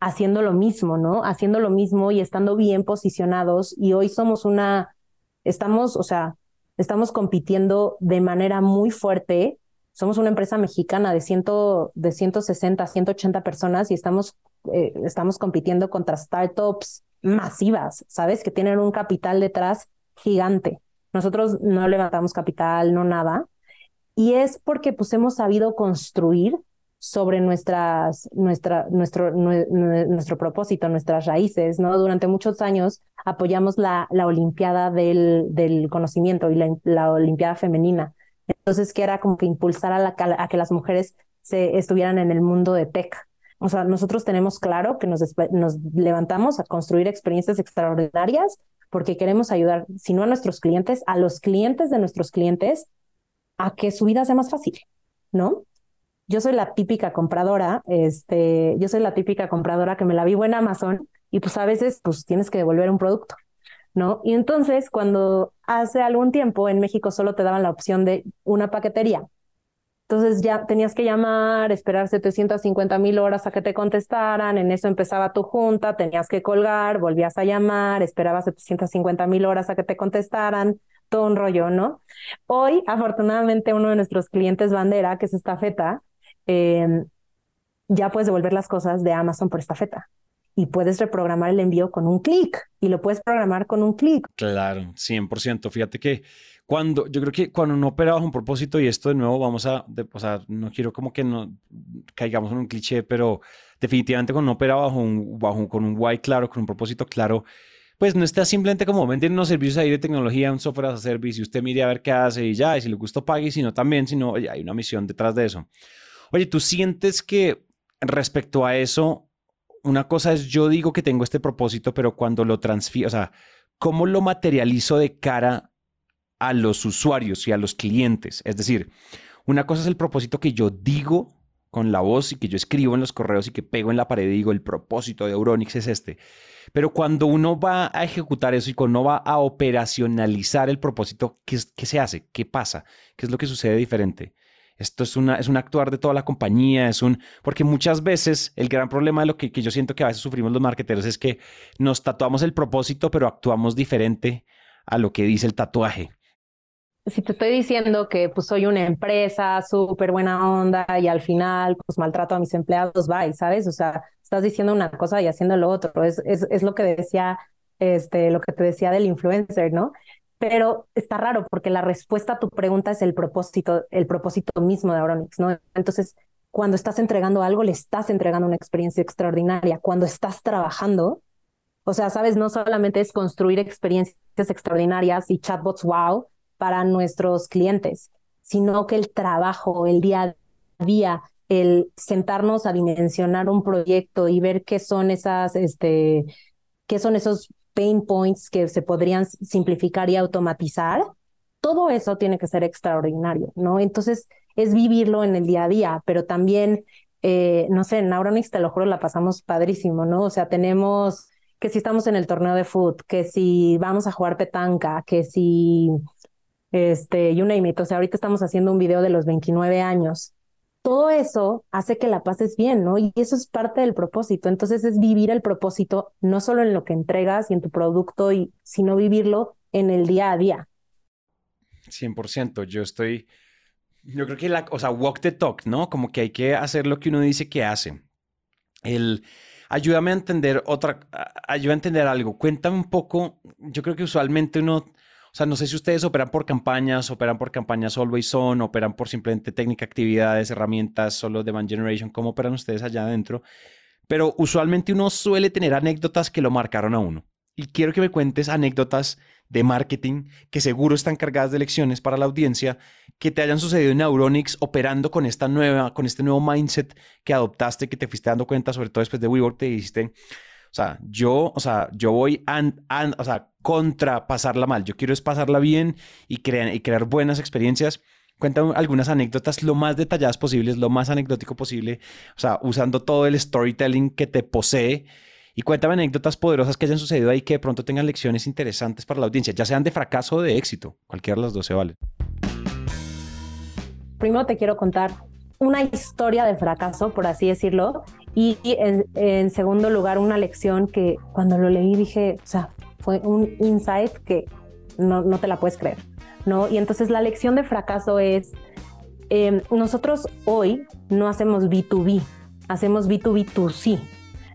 haciendo 0.00 0.42
lo 0.42 0.52
mismo, 0.52 0.98
¿no? 0.98 1.24
Haciendo 1.24 1.60
lo 1.60 1.70
mismo 1.70 2.10
y 2.10 2.20
estando 2.20 2.56
bien 2.56 2.84
posicionados. 2.84 3.74
Y 3.78 3.92
hoy 3.92 4.08
somos 4.08 4.44
una, 4.44 4.96
estamos, 5.44 5.96
o 5.96 6.02
sea, 6.02 6.36
estamos 6.76 7.12
compitiendo 7.12 7.96
de 8.00 8.20
manera 8.20 8.60
muy 8.60 8.90
fuerte. 8.90 9.58
Somos 9.92 10.18
una 10.18 10.30
empresa 10.30 10.58
mexicana 10.58 11.12
de, 11.12 11.20
ciento, 11.20 11.92
de 11.94 12.10
160, 12.10 12.86
180 12.86 13.42
personas 13.42 13.90
y 13.90 13.94
estamos, 13.94 14.36
eh, 14.72 14.92
estamos 15.04 15.38
compitiendo 15.38 15.90
contra 15.90 16.16
startups 16.16 17.04
masivas, 17.22 18.04
¿sabes? 18.08 18.42
Que 18.42 18.50
tienen 18.50 18.80
un 18.80 18.90
capital 18.90 19.38
detrás 19.38 19.88
gigante. 20.16 20.80
Nosotros 21.12 21.60
no 21.60 21.86
levantamos 21.88 22.32
capital, 22.32 22.94
no 22.94 23.04
nada. 23.04 23.46
Y 24.14 24.34
es 24.34 24.58
porque 24.62 24.92
pues 24.92 25.12
hemos 25.12 25.36
sabido 25.36 25.74
construir 25.74 26.56
sobre 26.98 27.40
nuestras, 27.40 28.28
nuestra, 28.32 28.86
nuestro, 28.90 29.32
nuestro 29.32 30.38
propósito, 30.38 30.88
nuestras 30.88 31.26
raíces, 31.26 31.80
¿no? 31.80 31.98
Durante 31.98 32.28
muchos 32.28 32.62
años 32.62 33.02
apoyamos 33.24 33.76
la, 33.76 34.06
la 34.12 34.26
Olimpiada 34.26 34.90
del, 34.90 35.46
del 35.50 35.88
conocimiento 35.90 36.50
y 36.50 36.62
la, 36.84 37.10
Olimpiada 37.10 37.56
femenina. 37.56 38.14
Entonces, 38.46 38.92
que 38.92 39.02
era 39.02 39.18
como 39.18 39.36
que 39.36 39.46
impulsar 39.46 39.92
a, 39.92 39.98
la, 39.98 40.14
a 40.16 40.48
que 40.48 40.56
las 40.56 40.70
mujeres 40.70 41.16
se 41.42 41.76
estuvieran 41.76 42.18
en 42.18 42.30
el 42.30 42.40
mundo 42.40 42.72
de 42.72 42.86
tech. 42.86 43.16
O 43.58 43.68
sea, 43.68 43.82
nosotros 43.82 44.24
tenemos 44.24 44.60
claro 44.60 44.98
que 44.98 45.06
nos, 45.06 45.22
nos 45.50 45.78
levantamos 45.94 46.60
a 46.60 46.64
construir 46.64 47.08
experiencias 47.08 47.58
extraordinarias 47.58 48.58
porque 48.92 49.16
queremos 49.16 49.50
ayudar, 49.50 49.86
si 49.96 50.12
no 50.12 50.22
a 50.22 50.26
nuestros 50.26 50.60
clientes, 50.60 51.02
a 51.06 51.16
los 51.16 51.40
clientes 51.40 51.88
de 51.88 51.98
nuestros 51.98 52.30
clientes 52.30 52.88
a 53.56 53.74
que 53.74 53.90
su 53.90 54.04
vida 54.04 54.26
sea 54.26 54.34
más 54.34 54.50
fácil, 54.50 54.78
¿no? 55.32 55.62
Yo 56.26 56.42
soy 56.42 56.52
la 56.52 56.74
típica 56.74 57.14
compradora, 57.14 57.82
este, 57.86 58.76
yo 58.78 58.88
soy 58.88 59.00
la 59.00 59.14
típica 59.14 59.48
compradora 59.48 59.96
que 59.96 60.04
me 60.04 60.12
la 60.12 60.26
vivo 60.26 60.44
en 60.44 60.52
Amazon 60.52 61.08
y 61.30 61.40
pues 61.40 61.56
a 61.56 61.64
veces 61.64 62.00
pues 62.04 62.26
tienes 62.26 62.50
que 62.50 62.58
devolver 62.58 62.90
un 62.90 62.98
producto, 62.98 63.34
¿no? 63.94 64.20
Y 64.24 64.34
entonces 64.34 64.90
cuando 64.90 65.54
hace 65.66 66.02
algún 66.02 66.30
tiempo 66.30 66.68
en 66.68 66.78
México 66.78 67.10
solo 67.10 67.34
te 67.34 67.44
daban 67.44 67.62
la 67.62 67.70
opción 67.70 68.04
de 68.04 68.24
una 68.44 68.70
paquetería 68.70 69.22
entonces 70.12 70.42
ya 70.42 70.66
tenías 70.66 70.94
que 70.94 71.04
llamar, 71.04 71.72
esperar 71.72 72.06
750 72.06 72.98
mil 72.98 73.18
horas 73.18 73.46
a 73.46 73.50
que 73.50 73.62
te 73.62 73.72
contestaran, 73.72 74.58
en 74.58 74.70
eso 74.70 74.86
empezaba 74.86 75.32
tu 75.32 75.42
junta, 75.42 75.96
tenías 75.96 76.28
que 76.28 76.42
colgar, 76.42 76.98
volvías 76.98 77.38
a 77.38 77.44
llamar, 77.44 78.02
esperabas 78.02 78.44
750 78.44 79.26
mil 79.26 79.46
horas 79.46 79.70
a 79.70 79.74
que 79.74 79.84
te 79.84 79.96
contestaran, 79.96 80.78
todo 81.08 81.24
un 81.24 81.34
rollo, 81.34 81.70
¿no? 81.70 82.02
Hoy, 82.46 82.82
afortunadamente, 82.86 83.72
uno 83.72 83.88
de 83.88 83.96
nuestros 83.96 84.28
clientes 84.28 84.70
bandera, 84.70 85.16
que 85.16 85.24
es 85.24 85.32
esta 85.32 85.56
feta, 85.56 86.02
em, 86.44 87.06
ya 87.88 88.10
puedes 88.10 88.26
devolver 88.26 88.52
las 88.52 88.68
cosas 88.68 89.02
de 89.02 89.14
Amazon 89.14 89.48
por 89.48 89.60
esta 89.60 89.74
feta 89.74 90.10
y 90.54 90.66
puedes 90.66 91.00
reprogramar 91.00 91.48
el 91.48 91.60
envío 91.60 91.90
con 91.90 92.06
un 92.06 92.18
clic 92.18 92.68
y 92.80 92.88
lo 92.88 93.00
puedes 93.00 93.22
programar 93.22 93.66
con 93.66 93.82
un 93.82 93.94
clic. 93.94 94.28
Claro, 94.36 94.92
100%. 94.94 95.70
Fíjate 95.70 95.98
que 95.98 96.22
cuando, 96.66 97.06
yo 97.06 97.20
creo 97.20 97.32
que 97.32 97.52
cuando 97.52 97.74
uno 97.74 97.88
opera 97.88 98.14
bajo 98.14 98.24
un 98.24 98.30
propósito, 98.30 98.80
y 98.80 98.86
esto 98.86 99.08
de 99.08 99.14
nuevo 99.14 99.38
vamos 99.38 99.66
a, 99.66 99.84
o 100.12 100.18
sea, 100.18 100.42
no 100.48 100.70
quiero 100.70 100.92
como 100.92 101.12
que 101.12 101.24
no 101.24 101.54
caigamos 102.14 102.52
en 102.52 102.58
un 102.58 102.66
cliché, 102.66 103.02
pero 103.02 103.40
definitivamente 103.80 104.32
cuando 104.32 104.50
uno 104.50 104.56
opera 104.56 104.76
bajo 104.76 104.98
un, 104.98 105.38
bajo, 105.38 105.68
con 105.68 105.84
un 105.84 105.96
why 105.98 106.18
claro, 106.18 106.48
con 106.48 106.60
un 106.60 106.66
propósito 106.66 107.04
claro, 107.04 107.44
pues 107.98 108.14
no 108.14 108.24
está 108.24 108.44
simplemente 108.44 108.86
como 108.86 109.06
vender 109.06 109.30
unos 109.30 109.48
servicios 109.48 109.78
ahí 109.78 109.90
de 109.90 109.98
tecnología, 109.98 110.52
un 110.52 110.60
software 110.60 110.86
as 110.86 110.94
a 110.94 111.02
service, 111.02 111.38
y 111.38 111.42
usted 111.42 111.62
mire 111.62 111.82
a 111.82 111.88
ver 111.88 112.02
qué 112.02 112.12
hace 112.12 112.46
y 112.46 112.54
ya, 112.54 112.76
y 112.78 112.80
si 112.80 112.88
le 112.88 112.94
gusta 112.94 113.24
pague, 113.24 113.50
sino 113.50 113.74
también, 113.74 114.06
sino 114.06 114.30
oye, 114.30 114.48
hay 114.48 114.62
una 114.62 114.74
misión 114.74 115.06
detrás 115.06 115.34
de 115.34 115.46
eso. 115.46 115.68
Oye, 116.30 116.46
¿tú 116.46 116.60
sientes 116.60 117.22
que 117.22 117.66
respecto 118.00 118.64
a 118.64 118.76
eso, 118.76 119.28
una 119.82 120.08
cosa 120.08 120.32
es 120.32 120.46
yo 120.46 120.68
digo 120.68 120.92
que 120.92 121.02
tengo 121.02 121.24
este 121.24 121.40
propósito, 121.40 121.92
pero 121.92 122.16
cuando 122.16 122.44
lo 122.44 122.60
transfiero, 122.60 123.08
o 123.08 123.10
sea, 123.10 123.32
¿cómo 123.78 124.06
lo 124.06 124.20
materializo 124.20 124.96
de 124.96 125.18
cara 125.18 125.71
a 126.42 126.52
los 126.52 126.84
usuarios 126.84 127.46
y 127.46 127.52
a 127.52 127.56
los 127.56 127.76
clientes. 127.76 128.42
Es 128.44 128.56
decir, 128.56 128.90
una 129.46 129.64
cosa 129.64 129.82
es 129.82 129.86
el 129.86 129.96
propósito 129.96 130.40
que 130.40 130.52
yo 130.52 130.70
digo 130.70 131.40
con 131.70 131.92
la 131.92 132.00
voz 132.00 132.32
y 132.32 132.36
que 132.36 132.48
yo 132.48 132.56
escribo 132.56 132.94
en 132.94 133.00
los 133.00 133.12
correos 133.12 133.46
y 133.46 133.52
que 133.52 133.62
pego 133.62 133.92
en 133.92 133.96
la 133.96 134.08
pared 134.08 134.24
y 134.24 134.32
digo 134.32 134.50
el 134.50 134.60
propósito 134.60 135.24
de 135.24 135.32
Euronix 135.34 135.76
es 135.76 135.86
este. 135.86 136.18
Pero 136.72 136.92
cuando 136.92 137.26
uno 137.26 137.60
va 137.60 137.92
a 137.94 138.02
ejecutar 138.02 138.54
eso 138.54 138.70
y 138.70 138.74
cuando 138.74 139.04
va 139.04 139.18
a 139.18 139.38
operacionalizar 139.38 140.68
el 140.68 140.80
propósito, 140.80 141.40
¿qué, 141.44 141.60
qué 141.76 141.86
se 141.86 142.00
hace? 142.00 142.26
¿Qué 142.32 142.44
pasa? 142.44 142.84
¿Qué 143.14 143.26
es 143.26 143.30
lo 143.30 143.38
que 143.38 143.46
sucede 143.46 143.76
diferente? 143.76 144.34
Esto 144.76 145.04
es, 145.04 145.16
una, 145.16 145.36
es 145.36 145.46
un 145.46 145.56
actuar 145.56 145.92
de 145.92 145.98
toda 145.98 146.12
la 146.12 146.24
compañía, 146.24 146.88
es 146.88 147.02
un... 147.02 147.22
Porque 147.44 147.62
muchas 147.62 148.02
veces 148.02 148.52
el 148.56 148.68
gran 148.68 148.88
problema 148.88 149.22
de 149.22 149.26
lo 149.28 149.36
que, 149.36 149.52
que 149.52 149.62
yo 149.62 149.70
siento 149.70 149.94
que 149.94 150.02
a 150.02 150.08
veces 150.08 150.22
sufrimos 150.22 150.50
los 150.50 150.60
marqueteros 150.60 151.04
es 151.04 151.18
que 151.18 151.38
nos 151.78 152.02
tatuamos 152.02 152.42
el 152.42 152.52
propósito, 152.52 153.12
pero 153.12 153.28
actuamos 153.28 153.76
diferente 153.76 154.44
a 154.86 154.98
lo 154.98 155.12
que 155.12 155.22
dice 155.22 155.46
el 155.46 155.54
tatuaje 155.54 156.10
si 157.06 157.22
te 157.22 157.32
estoy 157.32 157.50
diciendo 157.50 158.08
que 158.08 158.28
pues 158.28 158.46
soy 158.46 158.66
una 158.66 158.86
empresa 158.86 159.60
súper 159.62 160.12
buena 160.12 160.48
onda 160.52 160.86
y 161.00 161.08
al 161.08 161.20
final 161.20 161.76
pues 161.76 161.98
maltrato 161.98 162.34
a 162.34 162.38
mis 162.38 162.54
empleados, 162.54 163.08
bye, 163.08 163.32
¿sabes? 163.32 163.66
O 163.66 163.72
sea, 163.72 164.04
estás 164.22 164.42
diciendo 164.42 164.72
una 164.72 164.90
cosa 164.90 165.20
y 165.20 165.26
haciendo 165.26 165.56
lo 165.56 165.68
otro. 165.68 166.04
Es, 166.04 166.20
es, 166.24 166.46
es 166.50 166.62
lo 166.62 166.74
que 166.74 166.84
decía, 166.84 167.38
este, 167.78 168.30
lo 168.30 168.40
que 168.40 168.52
te 168.52 168.62
decía 168.62 168.90
del 168.90 169.06
influencer, 169.06 169.72
¿no? 169.72 169.92
Pero 170.38 170.88
está 170.94 171.18
raro 171.18 171.46
porque 171.50 171.70
la 171.70 171.82
respuesta 171.82 172.34
a 172.34 172.38
tu 172.38 172.48
pregunta 172.48 172.92
es 172.92 173.02
el 173.02 173.14
propósito, 173.14 173.84
el 173.90 174.06
propósito 174.06 174.60
mismo 174.60 174.92
de 174.92 175.00
Auronix, 175.00 175.38
¿no? 175.40 175.58
Entonces, 175.74 176.16
cuando 176.50 176.76
estás 176.76 176.98
entregando 176.98 177.42
algo, 177.42 177.62
le 177.64 177.72
estás 177.72 178.10
entregando 178.10 178.46
una 178.46 178.56
experiencia 178.56 179.02
extraordinaria. 179.02 179.78
Cuando 179.78 180.06
estás 180.06 180.42
trabajando, 180.42 181.22
o 181.84 181.94
sea, 181.94 182.10
sabes, 182.10 182.36
no 182.36 182.48
solamente 182.48 183.00
es 183.00 183.12
construir 183.12 183.58
experiencias 183.58 184.16
extraordinarias 184.50 185.30
y 185.30 185.38
chatbots 185.38 185.82
wow, 185.82 186.26
para 186.62 186.84
nuestros 186.84 187.48
clientes, 187.48 188.12
sino 188.40 188.86
que 188.86 188.94
el 188.94 189.10
trabajo, 189.10 189.88
el 189.88 190.00
día 190.00 190.36
a 190.78 190.84
día, 190.84 191.22
el 191.48 191.90
sentarnos 191.96 192.66
a 192.66 192.72
dimensionar 192.72 193.48
un 193.48 193.64
proyecto 193.64 194.28
y 194.28 194.38
ver 194.38 194.62
qué 194.62 194.78
son 194.78 195.10
esas, 195.10 195.56
este, 195.56 196.24
qué 196.86 197.00
son 197.00 197.16
esos 197.16 197.52
pain 197.74 198.06
points 198.06 198.48
que 198.48 198.68
se 198.68 198.80
podrían 198.80 199.26
simplificar 199.26 200.08
y 200.08 200.14
automatizar, 200.14 201.02
todo 201.60 201.90
eso 201.90 202.16
tiene 202.16 202.38
que 202.38 202.46
ser 202.46 202.62
extraordinario, 202.62 203.52
¿no? 203.56 203.80
Entonces, 203.80 204.28
es 204.54 204.72
vivirlo 204.72 205.24
en 205.24 205.34
el 205.34 205.48
día 205.48 205.64
a 205.64 205.68
día, 205.68 206.02
pero 206.06 206.26
también, 206.26 206.84
eh, 207.22 207.66
no 207.70 207.82
sé, 207.82 207.98
en 207.98 208.12
Auronix, 208.12 208.52
te 208.52 208.60
lo 208.60 208.70
juro, 208.70 208.86
la 208.86 209.00
pasamos 209.00 209.42
padrísimo, 209.42 210.06
¿no? 210.06 210.22
O 210.22 210.30
sea, 210.30 210.48
tenemos 210.48 211.28
que 211.58 211.70
si 211.70 211.78
estamos 211.78 212.06
en 212.06 212.14
el 212.14 212.28
torneo 212.28 212.54
de 212.54 212.62
foot, 212.62 213.02
que 213.08 213.24
si 213.24 213.78
vamos 213.78 214.06
a 214.06 214.12
jugar 214.12 214.36
petanca, 214.36 215.02
que 215.04 215.24
si 215.24 215.90
este, 216.72 217.34
you 217.34 217.44
name 217.44 217.68
it. 217.68 217.78
O 217.78 217.84
sea, 217.84 217.98
ahorita 217.98 218.16
estamos 218.16 218.42
haciendo 218.42 218.72
un 218.72 218.78
video 218.78 219.02
de 219.02 219.10
los 219.10 219.26
29 219.26 219.80
años. 219.80 220.34
Todo 220.82 221.10
eso 221.10 221.64
hace 221.70 221.96
que 221.96 222.08
la 222.08 222.24
pases 222.24 222.56
bien, 222.56 222.82
¿no? 222.82 222.98
Y 222.98 223.12
eso 223.14 223.36
es 223.36 223.46
parte 223.46 223.82
del 223.82 223.94
propósito. 223.94 224.48
Entonces 224.48 224.82
es 224.82 224.98
vivir 224.98 225.30
el 225.30 225.40
propósito, 225.40 226.12
no 226.20 226.40
solo 226.40 226.62
en 226.62 226.74
lo 226.74 226.84
que 226.84 226.92
entregas 226.92 227.50
y 227.50 227.54
en 227.54 227.60
tu 227.60 227.70
producto, 227.70 228.32
y, 228.32 228.52
sino 228.64 228.96
vivirlo 228.96 229.56
en 229.70 229.90
el 229.90 230.06
día 230.06 230.32
a 230.32 230.38
día. 230.38 230.68
100%. 231.88 232.64
Yo 232.64 232.82
estoy, 232.82 233.28
yo 234.02 234.26
creo 234.26 234.36
que 234.36 234.48
la, 234.48 234.64
o 234.70 234.78
sea, 234.78 234.90
walk 234.90 235.20
the 235.20 235.30
talk, 235.30 235.64
¿no? 235.66 235.88
Como 235.88 236.10
que 236.10 236.22
hay 236.22 236.30
que 236.30 236.56
hacer 236.56 236.86
lo 236.86 236.98
que 236.98 237.10
uno 237.10 237.20
dice 237.20 237.48
que 237.48 237.62
hace. 237.62 238.02
El, 238.82 239.24
ayúdame 239.68 240.10
a 240.10 240.14
entender 240.14 240.64
otra, 240.66 241.00
ayúdame 241.46 241.72
a 241.72 241.74
entender 241.74 242.06
algo. 242.08 242.38
Cuéntame 242.38 242.76
un 242.76 242.90
poco, 242.90 243.40
yo 243.58 243.82
creo 243.82 243.94
que 243.94 244.02
usualmente 244.02 244.58
uno 244.58 244.92
o 245.32 245.34
sea, 245.34 245.46
no 245.46 245.56
sé 245.56 245.66
si 245.66 245.74
ustedes 245.76 246.04
operan 246.04 246.28
por 246.28 246.44
campañas, 246.44 247.10
operan 247.10 247.38
por 247.38 247.50
campañas 247.50 247.96
always 247.96 248.34
on, 248.34 248.60
operan 248.60 248.92
por 248.92 249.08
simplemente 249.08 249.50
técnica, 249.50 249.86
actividades, 249.86 250.50
herramientas, 250.50 251.14
solo 251.14 251.42
demand 251.42 251.70
generation, 251.70 252.10
cómo 252.10 252.30
operan 252.30 252.52
ustedes 252.52 252.82
allá 252.82 253.04
adentro. 253.04 253.42
Pero 254.06 254.34
usualmente 254.36 254.92
uno 254.92 255.08
suele 255.08 255.48
tener 255.48 255.72
anécdotas 255.72 256.30
que 256.30 256.42
lo 256.42 256.50
marcaron 256.50 256.92
a 256.94 256.98
uno. 256.98 257.24
Y 257.56 257.68
quiero 257.68 257.94
que 257.94 258.02
me 258.02 258.10
cuentes 258.10 258.50
anécdotas 258.50 259.18
de 259.48 259.62
marketing 259.62 260.24
que 260.50 260.60
seguro 260.60 260.94
están 260.94 261.16
cargadas 261.16 261.50
de 261.50 261.60
lecciones 261.60 262.02
para 262.02 262.18
la 262.18 262.26
audiencia 262.26 262.76
que 263.18 263.30
te 263.30 263.40
hayan 263.40 263.58
sucedido 263.58 263.92
en 263.92 263.98
Neuronix 263.98 264.58
operando 264.60 265.10
con 265.10 265.24
esta 265.24 265.48
nueva, 265.48 265.94
con 265.94 266.04
este 266.04 266.22
nuevo 266.22 266.42
mindset 266.42 266.94
que 267.24 267.32
adoptaste, 267.32 267.88
que 267.88 267.96
te 267.96 268.06
fuiste 268.06 268.28
dando 268.28 268.46
cuenta, 268.46 268.74
sobre 268.74 268.90
todo 268.90 269.00
después 269.00 269.20
de 269.20 269.28
WeWork, 269.28 269.56
te 269.56 269.66
dijiste, 269.66 270.12
o 270.72 270.74
sea, 270.74 270.98
yo, 271.02 271.52
o 271.54 271.60
sea, 271.60 271.90
yo 271.92 272.12
voy 272.12 272.42
o 273.18 273.24
sea, 273.24 273.50
contra 273.60 274.26
pasarla 274.26 274.66
mal. 274.66 274.84
Yo 274.84 274.96
quiero 274.96 275.12
es 275.12 275.20
pasarla 275.20 275.58
bien 275.58 275.96
y, 276.28 276.38
crear, 276.38 276.74
y 276.74 276.80
crear 276.80 277.04
buenas 277.04 277.38
experiencias. 277.38 278.00
Cuéntame 278.38 278.72
algunas 278.74 279.10
anécdotas 279.10 279.62
lo 279.62 279.74
más 279.74 279.98
detalladas 279.98 280.38
posibles, 280.38 280.78
lo 280.78 280.88
más 280.88 281.10
anecdótico 281.10 281.56
posible, 281.56 282.00
o 282.36 282.40
sea, 282.40 282.58
usando 282.62 283.02
todo 283.02 283.26
el 283.26 283.38
storytelling 283.38 284.08
que 284.08 284.26
te 284.26 284.42
posee. 284.42 285.04
Y 285.54 285.60
cuéntame 285.60 285.92
anécdotas 285.92 286.38
poderosas 286.38 286.78
que 286.78 286.86
hayan 286.86 286.98
sucedido 286.98 287.28
ahí 287.28 287.42
que 287.42 287.54
de 287.54 287.58
pronto 287.58 287.84
tengan 287.84 288.06
lecciones 288.06 288.46
interesantes 288.46 289.04
para 289.04 289.20
la 289.20 289.26
audiencia, 289.26 289.52
ya 289.52 289.66
sean 289.66 289.82
de 289.82 289.90
fracaso 289.90 290.36
o 290.36 290.42
de 290.42 290.56
éxito. 290.56 290.96
Cualquiera 291.06 291.36
de 291.36 291.42
las 291.42 291.52
dos 291.52 291.66
se 291.66 291.74
vale. 291.74 291.96
Primero 294.16 294.46
te 294.46 294.56
quiero 294.56 294.78
contar 294.78 295.12
una 295.58 295.82
historia 295.82 296.46
de 296.46 296.56
fracaso, 296.56 297.10
por 297.10 297.26
así 297.26 297.46
decirlo, 297.46 298.04
y 298.34 298.58
en, 298.64 299.50
segundo 299.50 299.90
lugar 299.90 300.18
una 300.18 300.38
lección 300.38 300.86
que 300.86 301.16
cuando 301.32 301.58
lo 301.58 301.68
leí 301.68 301.94
dije, 301.94 302.38
o 302.42 302.46
sea, 302.46 302.70
fue 302.98 303.20
un 303.20 303.50
insight 303.60 304.12
que 304.24 304.46
no, 304.98 305.22
no 305.22 305.38
te 305.38 305.48
la 305.48 305.58
puedes 305.58 305.76
creer, 305.76 305.98
¿no? 306.46 306.68
Y 306.68 306.78
entonces 306.78 307.10
la 307.10 307.20
lección 307.20 307.54
de 307.54 307.64
fracaso 307.64 308.18
es, 308.18 308.52
em, 309.28 309.60
nosotros 309.70 310.26
hoy 310.44 310.86
no 311.10 311.28
hacemos 311.28 311.68
B2B, 311.68 312.22
hacemos 312.68 313.08
B2B2C, 313.08 313.98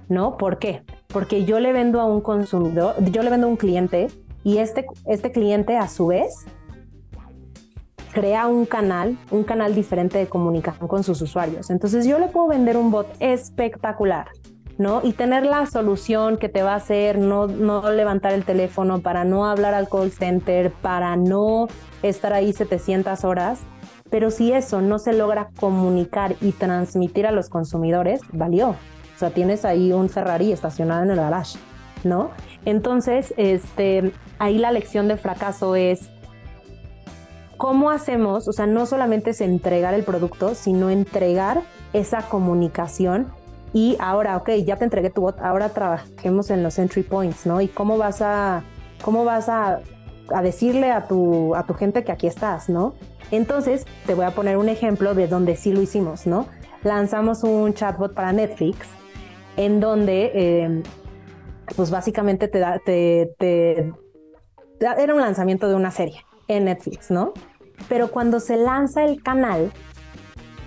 ¿no? 0.10 0.38
¿Por 0.38 0.58
qué? 0.58 0.84
Porque 1.08 1.46
yo 1.46 1.60
le 1.60 1.72
vendo 1.72 2.00
a 2.00 2.06
un 2.06 2.22
consumidor, 2.22 2.96
yo 3.12 3.22
le 3.22 3.30
vendo 3.30 3.48
a 3.48 3.50
un 3.50 3.58
cliente 3.58 4.08
y 4.44 4.58
este, 4.58 4.88
este 5.06 5.32
cliente 5.32 5.78
a 5.78 5.88
su 5.88 6.08
vez 6.08 6.46
crea 8.18 8.48
un 8.48 8.66
canal, 8.66 9.16
un 9.30 9.44
canal 9.44 9.76
diferente 9.76 10.18
de 10.18 10.26
comunicación 10.26 10.88
con 10.88 11.04
sus 11.04 11.22
usuarios. 11.22 11.70
Entonces 11.70 12.04
yo 12.08 12.18
le 12.18 12.30
puedo 12.30 12.48
vender 12.48 12.76
un 12.76 12.90
bot 12.90 13.08
espectacular, 13.20 14.30
¿no? 14.80 15.02
Y 15.04 15.14
tener 15.14 15.46
la 15.46 15.68
solución 15.68 16.38
que 16.38 16.50
te 16.50 16.64
va 16.64 16.74
a 16.74 16.78
hacer 16.78 17.20
no, 17.20 17.46
levantar 17.92 18.34
el 18.34 18.44
teléfono, 18.44 19.02
para 19.02 19.24
no 19.24 19.46
hablar 19.46 19.76
al 19.76 19.88
call 19.88 20.12
center, 20.12 20.72
para 20.72 21.16
no 21.16 21.68
estar 22.02 22.34
ahí 22.34 22.54
700 22.54 23.24
horas. 23.24 23.60
Pero 24.10 24.32
si 24.32 24.52
eso 24.52 24.82
no 24.82 24.98
se 24.98 25.14
logra 25.14 25.50
comunicar 25.60 26.36
y 26.42 26.54
transmitir 26.54 27.28
a 27.28 27.32
los 27.32 27.50
consumidores, 27.50 28.22
valió. 28.34 28.70
O 28.70 29.20
sea, 29.20 29.30
tienes 29.30 29.64
ahí 29.64 29.94
un 29.94 30.10
Ferrari 30.10 30.52
estacionado 30.52 31.04
en 31.04 31.12
el 31.12 31.18
garage, 31.18 31.60
¿no? 32.04 32.32
Entonces, 32.66 33.32
este, 33.38 34.12
ahí 34.40 34.58
la 34.58 34.72
lección 34.72 35.08
de 35.08 35.18
fracaso 35.18 35.76
es 35.76 36.10
¿Cómo 37.58 37.90
hacemos? 37.90 38.48
O 38.48 38.54
sea, 38.54 38.68
no 38.68 38.86
solamente 38.86 39.32
es 39.32 39.42
entregar 39.42 39.94
el 39.94 40.04
producto, 40.04 40.54
sino 40.56 40.90
entregar 40.90 41.64
esa 41.94 42.22
comunicación 42.30 43.32
y 43.74 43.98
ahora, 44.00 44.38
ok, 44.38 44.50
ya 44.66 44.78
te 44.78 44.86
entregué 44.86 45.10
tu 45.10 45.22
bot, 45.22 45.40
ahora 45.40 45.70
trabajemos 45.70 46.50
en 46.50 46.64
los 46.64 46.80
entry 46.80 47.04
points, 47.04 47.46
¿no? 47.46 47.60
Y 47.62 47.68
cómo 47.68 47.98
vas 47.98 48.22
a, 48.22 48.64
cómo 49.02 49.26
vas 49.26 49.50
a, 49.50 49.82
decirle 50.42 50.92
a 50.92 51.08
tu, 51.08 51.56
a 51.56 51.64
tu 51.64 51.74
gente 51.74 52.04
que 52.04 52.12
aquí 52.12 52.28
estás, 52.28 52.70
¿no? 52.70 52.96
Entonces, 53.32 53.86
te 54.06 54.14
voy 54.14 54.26
a 54.26 54.32
poner 54.32 54.58
un 54.58 54.70
ejemplo 54.70 55.14
de 55.14 55.28
donde 55.28 55.56
sí 55.56 55.72
lo 55.72 55.82
hicimos, 55.82 56.28
¿no? 56.28 56.48
Lanzamos 56.84 57.44
un 57.44 57.74
chatbot 57.74 58.14
para 58.14 58.34
Netflix 58.34 58.88
en 59.58 59.80
donde, 59.80 60.64
em, 60.64 60.84
pues 61.76 61.92
básicamente 61.92 62.48
te 62.48 62.60
da, 62.60 62.80
te, 62.80 63.34
te, 63.38 63.94
era 64.80 65.14
un 65.14 65.22
lanzamiento 65.22 65.68
de 65.68 65.76
una 65.76 65.92
serie 65.92 66.24
en 66.48 66.66
Netflix, 66.66 67.12
¿no? 67.12 67.34
Pero 67.90 68.10
cuando 68.10 68.40
se 68.40 68.58
lanza 68.58 69.04
el 69.04 69.22
canal, 69.22 69.72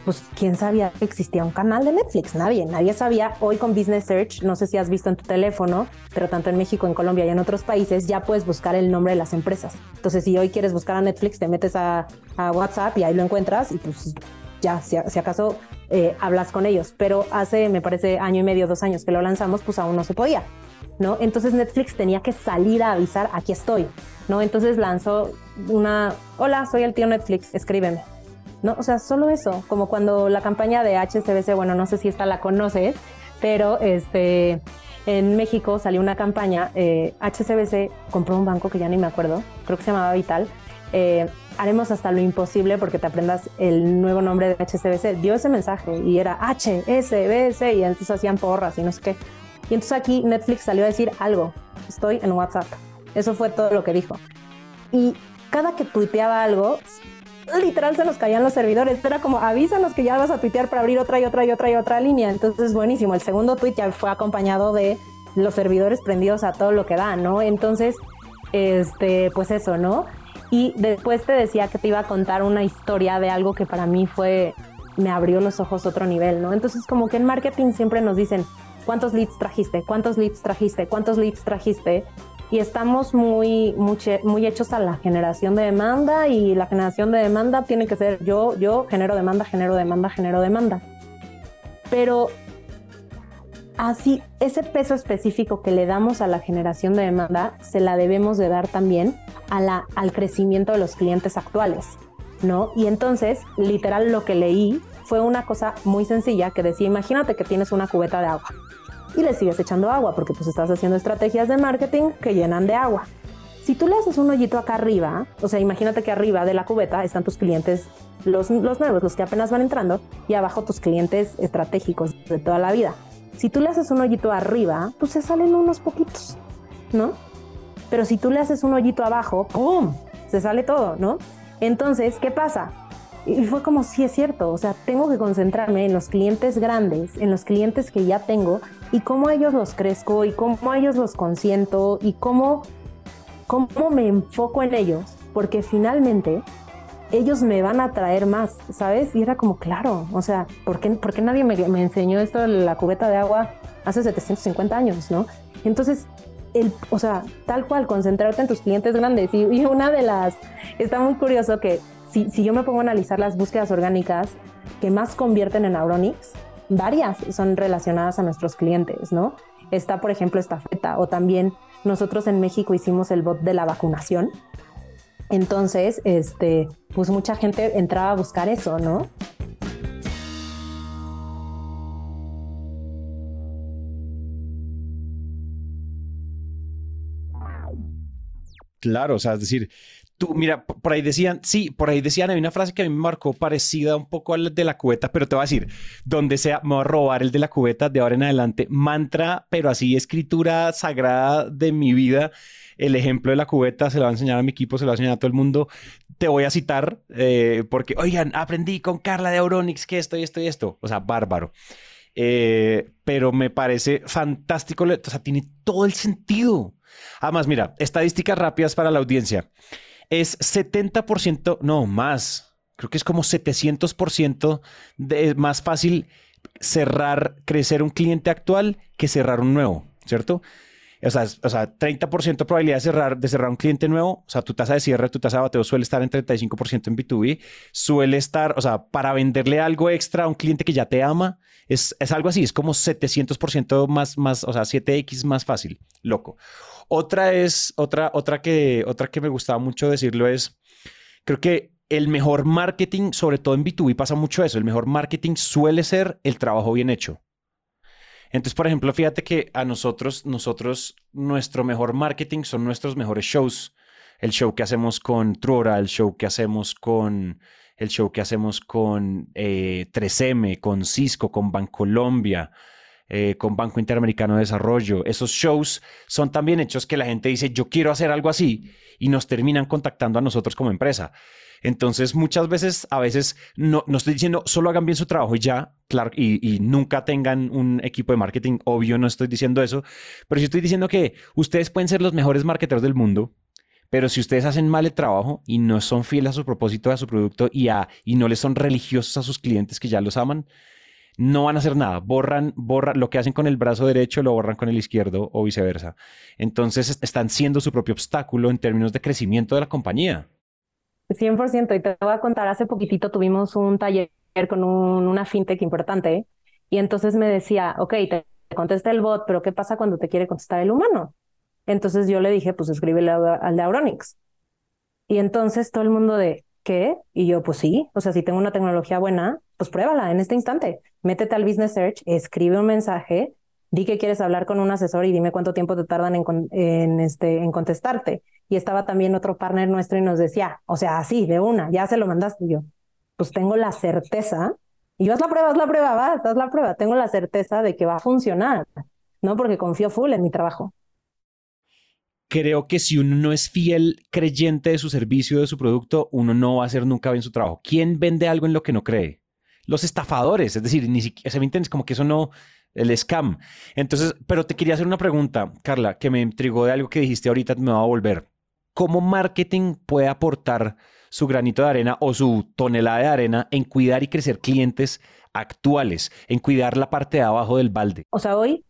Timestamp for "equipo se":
204.51-204.85